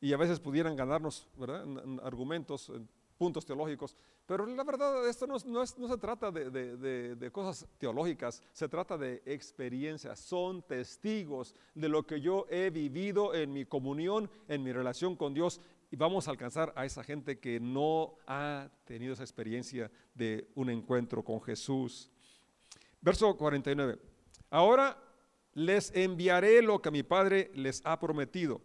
y 0.00 0.12
a 0.12 0.18
veces 0.18 0.38
pudieran 0.40 0.76
ganarnos 0.76 1.26
¿verdad? 1.36 1.64
argumentos 2.02 2.70
puntos 3.16 3.44
teológicos. 3.44 3.96
Pero 4.26 4.46
la 4.46 4.64
verdad, 4.64 5.08
esto 5.08 5.26
no, 5.26 5.36
no, 5.46 5.66
se 5.66 5.98
trata 5.98 6.30
de, 6.30 6.50
de, 6.50 7.30
cosas 7.30 7.66
teológicas, 7.78 8.42
se 8.52 8.68
trata 8.68 8.96
de 8.96 9.22
experiencias. 9.26 10.18
Son 10.20 10.62
testigos 10.62 11.54
de 11.74 11.88
lo 11.88 12.06
que 12.06 12.20
yo 12.20 12.46
he 12.50 12.70
vivido 12.70 13.34
en 13.34 13.52
mi 13.52 13.64
comunión, 13.64 14.30
en 14.48 14.62
mi 14.62 14.72
relación 14.72 15.16
con 15.16 15.34
Dios. 15.34 15.60
Y 15.90 15.96
vamos 15.96 16.26
a 16.26 16.30
alcanzar 16.30 16.72
a 16.76 16.84
esa 16.84 17.04
gente 17.04 17.38
que 17.38 17.60
no 17.60 18.16
ha 18.26 18.68
tenido 18.84 19.12
esa 19.12 19.22
experiencia 19.22 19.90
de 20.14 20.48
un 20.54 20.70
encuentro 20.70 21.22
con 21.22 21.40
Jesús. 21.42 22.10
Verso 23.00 23.36
49. 23.36 23.98
Ahora 24.50 24.96
les 25.52 25.94
enviaré 25.94 26.62
lo 26.62 26.80
que 26.80 26.90
mi 26.90 27.02
Padre 27.02 27.50
les 27.54 27.80
ha 27.84 28.00
prometido, 28.00 28.60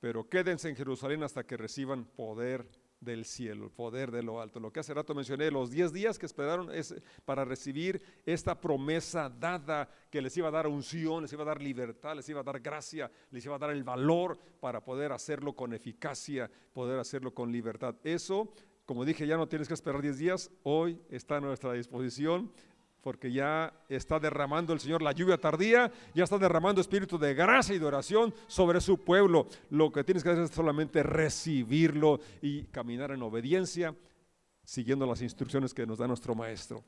pero 0.00 0.28
quédense 0.28 0.68
en 0.68 0.76
Jerusalén 0.76 1.22
hasta 1.22 1.44
que 1.44 1.56
reciban 1.56 2.04
poder 2.04 2.68
del 3.00 3.24
cielo, 3.24 3.64
el 3.66 3.70
poder 3.70 4.10
de 4.10 4.22
lo 4.22 4.40
alto. 4.40 4.60
Lo 4.60 4.72
que 4.72 4.80
hace 4.80 4.94
rato 4.94 5.14
mencioné, 5.14 5.50
los 5.50 5.70
10 5.70 5.92
días 5.92 6.18
que 6.18 6.26
esperaron 6.26 6.74
es 6.74 6.94
para 7.24 7.44
recibir 7.44 8.02
esta 8.26 8.60
promesa 8.60 9.28
dada 9.28 9.88
que 10.10 10.20
les 10.20 10.36
iba 10.36 10.48
a 10.48 10.52
dar 10.52 10.66
unción, 10.66 11.22
les 11.22 11.32
iba 11.32 11.42
a 11.42 11.46
dar 11.46 11.62
libertad, 11.62 12.16
les 12.16 12.28
iba 12.28 12.40
a 12.40 12.44
dar 12.44 12.60
gracia, 12.60 13.10
les 13.30 13.44
iba 13.44 13.56
a 13.56 13.58
dar 13.58 13.70
el 13.70 13.84
valor 13.84 14.38
para 14.60 14.84
poder 14.84 15.12
hacerlo 15.12 15.54
con 15.54 15.72
eficacia, 15.72 16.50
poder 16.72 16.98
hacerlo 16.98 17.32
con 17.32 17.52
libertad. 17.52 17.94
Eso, 18.02 18.52
como 18.84 19.04
dije, 19.04 19.26
ya 19.26 19.36
no 19.36 19.48
tienes 19.48 19.68
que 19.68 19.74
esperar 19.74 20.02
10 20.02 20.18
días, 20.18 20.50
hoy 20.62 21.00
está 21.10 21.36
a 21.36 21.40
nuestra 21.40 21.72
disposición 21.72 22.50
porque 23.02 23.32
ya 23.32 23.72
está 23.88 24.18
derramando 24.18 24.72
el 24.72 24.80
Señor 24.80 25.02
la 25.02 25.12
lluvia 25.12 25.38
tardía, 25.38 25.90
ya 26.14 26.24
está 26.24 26.38
derramando 26.38 26.80
espíritu 26.80 27.18
de 27.18 27.34
gracia 27.34 27.74
y 27.74 27.78
de 27.78 27.86
oración 27.86 28.34
sobre 28.46 28.80
su 28.80 29.04
pueblo. 29.04 29.46
Lo 29.70 29.92
que 29.92 30.04
tienes 30.04 30.22
que 30.22 30.30
hacer 30.30 30.44
es 30.44 30.50
solamente 30.50 31.02
recibirlo 31.02 32.20
y 32.42 32.64
caminar 32.64 33.12
en 33.12 33.22
obediencia, 33.22 33.94
siguiendo 34.64 35.06
las 35.06 35.22
instrucciones 35.22 35.72
que 35.72 35.86
nos 35.86 35.98
da 35.98 36.06
nuestro 36.06 36.34
Maestro. 36.34 36.84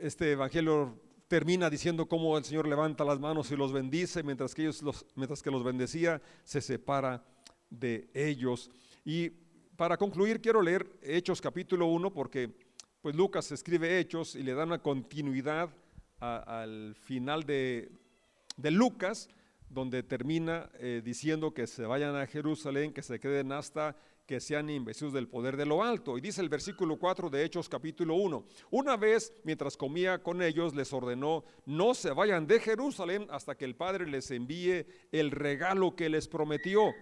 Este 0.00 0.32
Evangelio 0.32 1.00
termina 1.28 1.68
diciendo 1.68 2.06
cómo 2.06 2.38
el 2.38 2.44
Señor 2.44 2.68
levanta 2.68 3.04
las 3.04 3.18
manos 3.18 3.50
y 3.50 3.56
los 3.56 3.72
bendice, 3.72 4.22
mientras 4.22 4.54
que, 4.54 4.62
ellos 4.62 4.82
los, 4.82 5.04
mientras 5.16 5.42
que 5.42 5.50
los 5.50 5.64
bendecía, 5.64 6.22
se 6.44 6.60
separa 6.60 7.24
de 7.68 8.08
ellos. 8.14 8.70
Y 9.04 9.30
para 9.76 9.96
concluir, 9.96 10.40
quiero 10.40 10.62
leer 10.62 10.86
Hechos 11.02 11.40
capítulo 11.40 11.86
1 11.86 12.12
porque 12.12 12.65
pues 13.06 13.14
Lucas 13.14 13.52
escribe 13.52 14.00
Hechos 14.00 14.34
y 14.34 14.42
le 14.42 14.52
da 14.52 14.64
una 14.64 14.82
continuidad 14.82 15.70
al 16.18 16.96
final 16.96 17.44
de, 17.44 17.92
Lucas, 18.64 19.28
donde 19.70 20.02
termina 20.02 20.68
eh, 20.80 21.02
diciendo 21.04 21.54
que 21.54 21.68
se 21.68 21.86
vayan 21.86 22.16
a 22.16 22.26
Jerusalén, 22.26 22.92
que 22.92 23.02
se 23.02 23.20
queden 23.20 23.52
hasta 23.52 23.94
que 24.26 24.40
sean 24.40 24.70
investidos 24.70 25.12
del 25.12 25.28
poder 25.28 25.56
de 25.56 25.66
lo 25.66 25.84
alto. 25.84 26.18
Y 26.18 26.20
dice 26.20 26.40
el 26.40 26.48
versículo 26.48 26.98
4 26.98 27.30
de 27.30 27.44
Hechos 27.44 27.68
capítulo 27.68 28.16
1, 28.16 28.44
una 28.72 28.96
vez 28.96 29.32
mientras 29.44 29.76
comía 29.76 30.20
con 30.20 30.42
ellos 30.42 30.74
les 30.74 30.92
ordenó, 30.92 31.44
no 31.64 31.94
se 31.94 32.10
vayan 32.10 32.48
de 32.48 32.58
Jerusalén 32.58 33.28
hasta 33.30 33.56
que 33.56 33.66
el 33.66 33.76
Padre 33.76 34.08
les 34.08 34.32
envíe 34.32 34.84
el 35.12 35.30
regalo 35.30 35.94
que 35.94 36.08
les 36.08 36.26
prometió, 36.26 36.92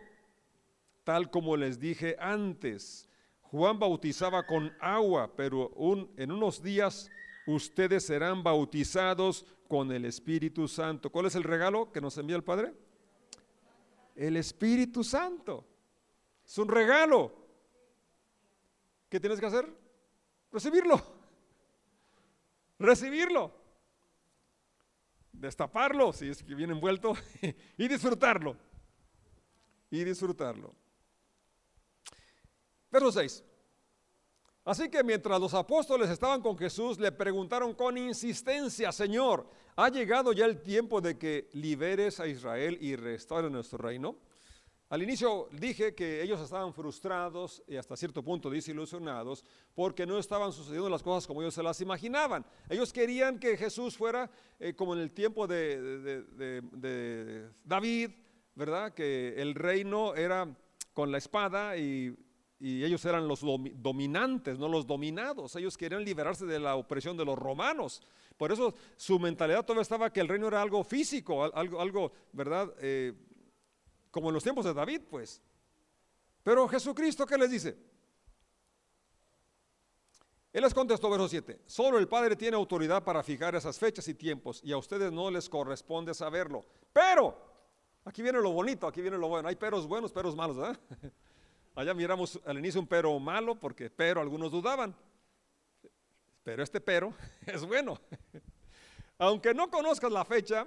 tal 1.03 1.31
como 1.31 1.57
les 1.57 1.81
dije 1.81 2.15
antes. 2.21 3.09
Juan 3.55 3.79
bautizaba 3.79 4.45
con 4.45 4.77
agua, 4.81 5.31
pero 5.37 5.71
en 6.17 6.33
unos 6.33 6.61
días 6.61 7.09
ustedes 7.47 8.05
serán 8.05 8.43
bautizados 8.43 9.47
con 9.69 9.93
el 9.93 10.07
Espíritu 10.07 10.67
Santo. 10.67 11.09
¿Cuál 11.09 11.27
es 11.27 11.37
el 11.37 11.45
regalo 11.45 11.93
que 11.93 12.01
nos 12.01 12.19
envía 12.19 12.35
el 12.35 12.43
Padre? 12.43 12.75
El 14.17 14.37
Espíritu 14.37 15.05
Santo. 15.05 15.65
Es 16.45 16.59
un 16.59 16.67
regalo. 16.67 17.33
¿Qué 19.09 19.21
tienes 19.21 19.39
que 19.39 19.47
hacer? 19.47 19.73
Recibirlo. 20.51 21.01
Recibirlo. 22.81 23.55
Destaparlo, 25.31 26.13
si 26.13 26.29
es 26.29 26.43
que 26.43 26.57
viene 26.57 26.73
envuelto, 26.73 27.15
y 27.79 27.87
disfrutarlo. 27.87 28.57
Y 29.93 30.03
disfrutarlo. 30.03 30.75
Verso 32.95 33.11
6. 33.11 33.43
Así 34.65 34.89
que 34.89 35.03
mientras 35.03 35.41
los 35.41 35.53
apóstoles 35.53 36.09
estaban 36.09 36.41
con 36.41 36.57
Jesús, 36.57 36.97
le 37.01 37.11
preguntaron 37.11 37.75
con 37.75 37.99
insistencia, 37.99 38.93
Señor, 38.93 39.49
¿ha 39.75 39.89
llegado 39.89 40.33
ya 40.33 40.45
el 40.45 40.63
tiempo 40.63 41.01
de 41.01 41.19
que 41.19 41.51
liberes 41.55 42.21
a 42.21 42.29
Israel 42.29 42.79
y 42.81 42.95
restaures 42.95 43.51
nuestro 43.51 43.79
reino? 43.79 44.15
Al 44.91 45.03
inicio 45.03 45.49
dije 45.51 45.93
que 45.93 46.23
ellos 46.23 46.41
estaban 46.41 46.73
frustrados 46.73 47.65
y 47.67 47.75
hasta 47.75 47.97
cierto 47.97 48.23
punto 48.23 48.49
desilusionados 48.49 49.45
porque 49.75 50.07
no 50.07 50.17
estaban 50.17 50.53
sucediendo 50.53 50.89
las 50.89 51.03
cosas 51.03 51.27
como 51.27 51.43
ellos 51.43 51.55
se 51.55 51.65
las 51.65 51.81
imaginaban. 51.81 52.47
Ellos 52.69 52.93
querían 52.93 53.41
que 53.41 53.57
Jesús 53.57 53.97
fuera 53.97 54.31
eh, 54.61 54.75
como 54.75 54.95
en 54.95 55.01
el 55.01 55.11
tiempo 55.11 55.49
de, 55.49 56.23
de 56.23 57.51
David, 57.65 58.13
¿verdad? 58.55 58.95
Que 58.95 59.35
el 59.43 59.57
reino 59.57 60.15
era 60.15 60.57
con 60.93 61.11
la 61.11 61.19
espada 61.19 61.77
y 61.77 62.17
y 62.59 62.85
ellos 62.85 63.05
eran 63.05 63.27
los 63.29 63.41
dominantes, 63.41 64.59
no 64.59 64.69
los 64.69 64.87
dominados. 64.87 65.55
Ellos 65.57 65.77
querían 65.77 66.05
liberarse 66.05 66.47
de 66.47 66.59
la 66.59 66.77
opresión 66.77 67.17
de 67.17 67.25
los 67.25 67.39
romanos. 67.39 68.03
Por 68.37 68.53
eso 68.53 68.75
su 68.97 69.19
mentalidad 69.19 69.65
todavía 69.65 69.83
estaba 69.83 70.13
que 70.13 70.21
el 70.21 70.29
reino 70.29 70.49
era 70.49 70.63
algo 70.63 70.83
físico, 70.85 71.45
algo, 71.55 71.81
algo 71.81 72.13
¿verdad? 72.33 72.73
Eh, 72.81 73.13
como 74.11 74.29
en 74.29 74.35
los 74.35 74.43
tiempos 74.43 74.65
de 74.65 74.73
David, 74.75 75.03
pues. 75.11 75.43
Pero 76.43 76.69
Jesucristo, 76.69 77.27
¿qué 77.27 77.37
les 77.37 77.51
dice? 77.51 77.77
Él 80.53 80.63
les 80.63 80.73
contestó, 80.73 81.11
verso 81.11 81.29
7, 81.29 81.63
solo 81.67 81.99
el 81.99 82.07
Padre 82.07 82.37
tiene 82.37 82.57
autoridad 82.57 83.03
para 83.03 83.25
fijar 83.25 83.57
esas 83.57 83.77
fechas 83.77 84.07
y 84.07 84.15
tiempos 84.15 84.61
y 84.63 84.71
a 84.71 84.77
ustedes 84.77 85.11
no 85.11 85.29
les 85.29 85.49
corresponde 85.49 86.15
saberlo. 86.15 86.65
Pero, 86.93 87.37
aquí 88.05 88.23
viene 88.23 88.41
lo 88.41 88.53
bonito, 88.53 88.87
aquí 88.87 89.03
viene 89.03 89.19
lo 89.19 89.27
bueno. 89.27 89.49
Hay 89.49 89.57
peros 89.57 89.89
buenos, 89.89 90.13
peros 90.13 90.37
malos, 90.37 90.57
¿verdad? 90.57 90.79
Allá 91.75 91.93
miramos 91.93 92.41
al 92.45 92.59
inicio 92.59 92.81
un 92.81 92.87
pero 92.87 93.19
malo 93.19 93.59
porque 93.59 93.91
pero 93.91 94.21
algunos 94.21 94.53
dudaban. 94.53 94.95
Pero 96.45 96.63
este 96.63 96.81
pero 96.81 97.13
es 97.47 97.67
bueno. 97.67 98.01
Aunque 99.19 99.55
no 99.55 99.71
conozcas 99.71 100.13
la 100.13 100.25
fecha 100.25 100.67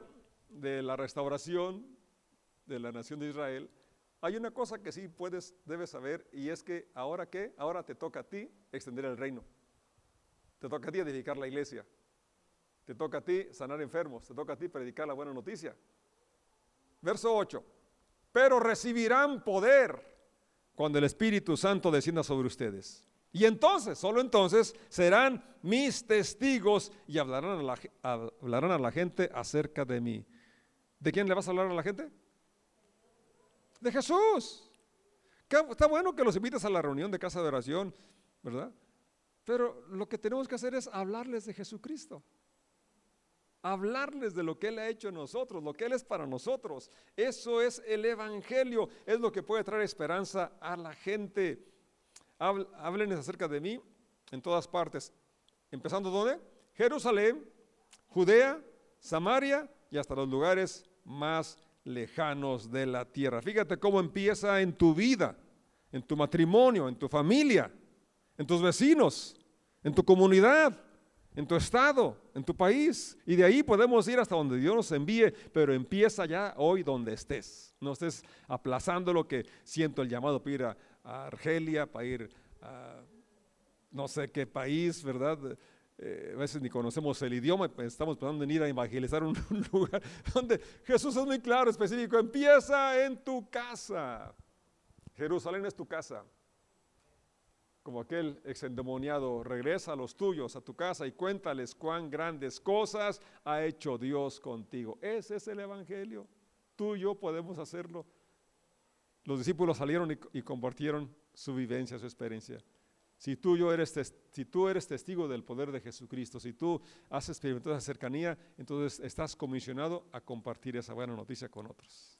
de 0.49 0.81
la 0.81 0.95
restauración 0.97 1.85
de 2.65 2.79
la 2.79 2.91
nación 2.91 3.19
de 3.19 3.29
Israel, 3.29 3.69
hay 4.19 4.35
una 4.35 4.51
cosa 4.51 4.79
que 4.79 4.91
sí 4.91 5.07
puedes, 5.07 5.55
debes 5.65 5.91
saber 5.91 6.27
y 6.33 6.49
es 6.49 6.63
que 6.63 6.89
ahora 6.93 7.29
qué, 7.29 7.53
ahora 7.57 7.83
te 7.83 7.95
toca 7.95 8.21
a 8.21 8.23
ti 8.23 8.49
extender 8.71 9.05
el 9.05 9.15
reino. 9.15 9.43
Te 10.59 10.67
toca 10.67 10.89
a 10.89 10.91
ti 10.91 10.99
edificar 10.99 11.37
la 11.37 11.47
iglesia. 11.47 11.85
Te 12.83 12.95
toca 12.95 13.19
a 13.19 13.21
ti 13.21 13.53
sanar 13.53 13.81
enfermos. 13.81 14.27
Te 14.27 14.33
toca 14.33 14.53
a 14.53 14.57
ti 14.57 14.67
predicar 14.67 15.07
la 15.07 15.13
buena 15.13 15.33
noticia. 15.33 15.75
Verso 17.01 17.33
8. 17.33 17.63
Pero 18.31 18.59
recibirán 18.59 19.43
poder 19.43 20.16
cuando 20.77 20.99
el 20.99 21.05
Espíritu 21.05 21.57
Santo 21.57 21.89
descienda 21.89 22.21
sobre 22.21 22.45
ustedes. 22.45 23.03
Y 23.31 23.45
entonces, 23.45 23.97
solo 23.97 24.21
entonces, 24.21 24.75
serán 24.89 25.43
mis 25.63 26.05
testigos 26.05 26.91
y 27.07 27.17
hablarán 27.17 27.59
a 27.59 27.63
la, 27.63 27.79
hablarán 28.03 28.69
a 28.69 28.77
la 28.77 28.91
gente 28.91 29.27
acerca 29.33 29.85
de 29.85 29.99
mí. 29.99 30.23
¿De 30.99 31.11
quién 31.11 31.27
le 31.27 31.33
vas 31.33 31.47
a 31.47 31.49
hablar 31.49 31.65
a 31.65 31.73
la 31.73 31.81
gente? 31.81 32.11
De 33.81 33.91
Jesús. 33.91 34.69
Está 35.49 35.87
bueno 35.87 36.15
que 36.15 36.23
los 36.23 36.35
invites 36.35 36.63
a 36.63 36.69
la 36.69 36.83
reunión 36.83 37.09
de 37.09 37.17
casa 37.17 37.41
de 37.41 37.47
oración, 37.47 37.95
¿verdad? 38.43 38.71
Pero 39.45 39.83
lo 39.89 40.07
que 40.07 40.19
tenemos 40.19 40.47
que 40.47 40.53
hacer 40.53 40.75
es 40.75 40.87
hablarles 40.93 41.45
de 41.45 41.55
Jesucristo 41.55 42.21
hablarles 43.61 44.33
de 44.33 44.43
lo 44.43 44.57
que 44.57 44.69
Él 44.69 44.79
ha 44.79 44.87
hecho 44.87 45.09
en 45.09 45.15
nosotros, 45.15 45.63
lo 45.63 45.73
que 45.73 45.85
Él 45.85 45.93
es 45.93 46.03
para 46.03 46.25
nosotros. 46.25 46.89
Eso 47.15 47.61
es 47.61 47.81
el 47.85 48.05
Evangelio, 48.05 48.89
es 49.05 49.19
lo 49.19 49.31
que 49.31 49.43
puede 49.43 49.63
traer 49.63 49.83
esperanza 49.83 50.53
a 50.59 50.77
la 50.77 50.93
gente. 50.93 51.65
Háblenles 52.39 53.19
acerca 53.19 53.47
de 53.47 53.59
mí 53.59 53.81
en 54.31 54.41
todas 54.41 54.67
partes. 54.67 55.11
Empezando 55.71 56.09
dónde? 56.09 56.39
Jerusalén, 56.73 57.43
Judea, 58.07 58.61
Samaria 58.99 59.69
y 59.89 59.97
hasta 59.97 60.15
los 60.15 60.29
lugares 60.29 60.85
más 61.03 61.57
lejanos 61.83 62.71
de 62.71 62.85
la 62.85 63.05
tierra. 63.05 63.41
Fíjate 63.41 63.77
cómo 63.77 63.99
empieza 63.99 64.61
en 64.61 64.73
tu 64.73 64.93
vida, 64.93 65.35
en 65.91 66.03
tu 66.03 66.15
matrimonio, 66.15 66.87
en 66.87 66.95
tu 66.95 67.07
familia, 67.07 67.71
en 68.37 68.45
tus 68.45 68.61
vecinos, 68.61 69.35
en 69.83 69.93
tu 69.95 70.03
comunidad 70.03 70.86
en 71.37 71.45
tu 71.45 71.55
estado, 71.55 72.17
en 72.33 72.43
tu 72.43 72.55
país. 72.55 73.15
Y 73.23 73.35
de 73.35 73.43
ahí 73.43 73.61
podemos 73.61 74.07
ir 74.07 74.19
hasta 74.19 74.35
donde 74.35 74.57
Dios 74.57 74.75
nos 74.75 74.91
envíe, 74.91 75.31
pero 75.53 75.71
empieza 75.71 76.25
ya 76.25 76.55
hoy 76.57 76.81
donde 76.81 77.13
estés. 77.13 77.75
No 77.79 77.91
estés 77.91 78.23
aplazando 78.47 79.13
lo 79.13 79.27
que 79.27 79.45
siento 79.63 80.01
el 80.01 80.09
llamado 80.09 80.41
para 80.41 80.55
ir 80.55 80.63
a, 80.63 80.77
Argelia, 81.03 81.85
para 81.85 82.05
ir 82.05 82.29
a 82.59 83.01
no 83.91 84.07
sé 84.07 84.31
qué 84.31 84.47
país, 84.47 85.03
¿verdad? 85.03 85.37
Eh, 85.99 86.33
a 86.35 86.39
veces 86.39 86.59
ni 86.59 86.69
conocemos 86.69 87.21
el 87.21 87.35
idioma, 87.35 87.69
pues 87.69 87.87
estamos 87.89 88.17
pensando 88.17 88.43
en 88.43 88.51
ir 88.51 88.63
a 88.63 88.67
evangelizar 88.67 89.23
un, 89.23 89.37
un 89.51 89.65
lugar 89.71 90.01
donde 90.33 90.59
Jesús 90.85 91.15
es 91.15 91.25
muy 91.25 91.39
claro, 91.39 91.69
específico, 91.69 92.17
empieza 92.17 93.05
en 93.05 93.15
tu 93.15 93.47
casa. 93.47 94.33
Jerusalén 95.15 95.67
es 95.67 95.75
tu 95.75 95.85
casa 95.85 96.23
como 97.87 98.01
aquel 98.01 98.37
exendemoniado, 98.43 99.45
regresa 99.45 99.93
a 99.93 99.95
los 99.95 100.17
tuyos, 100.17 100.57
a 100.57 100.61
tu 100.61 100.75
casa 100.75 101.07
y 101.07 101.13
cuéntales 101.13 101.73
cuán 101.73 102.09
grandes 102.09 102.59
cosas 102.59 103.21
ha 103.45 103.63
hecho 103.63 103.97
Dios 103.97 104.41
contigo. 104.41 104.99
Ese 105.01 105.37
es 105.37 105.47
el 105.47 105.61
Evangelio. 105.61 106.27
Tú 106.75 106.97
y 106.97 106.99
yo 106.99 107.15
podemos 107.15 107.57
hacerlo. 107.59 108.05
Los 109.23 109.37
discípulos 109.37 109.77
salieron 109.77 110.11
y, 110.33 110.41
compartieron 110.41 111.15
su 111.33 111.55
vivencia, 111.55 111.97
su 111.97 112.05
experiencia. 112.05 112.61
Si 113.17 113.37
tú, 113.37 113.55
yo 113.55 113.71
eres, 113.71 113.93
si 114.31 114.43
tú 114.43 114.67
eres 114.67 114.85
testigo 114.85 115.29
del 115.29 115.45
poder 115.45 115.71
de 115.71 115.79
Jesucristo, 115.79 116.41
si 116.41 116.51
tú 116.51 116.81
has 117.09 117.29
experimentado 117.29 117.73
esa 117.73 117.85
cercanía, 117.85 118.37
entonces 118.57 118.99
estás 118.99 119.33
comisionado 119.33 120.09
a 120.11 120.19
compartir 120.19 120.75
esa 120.75 120.93
buena 120.93 121.15
noticia 121.15 121.47
con 121.47 121.67
otros. 121.67 122.19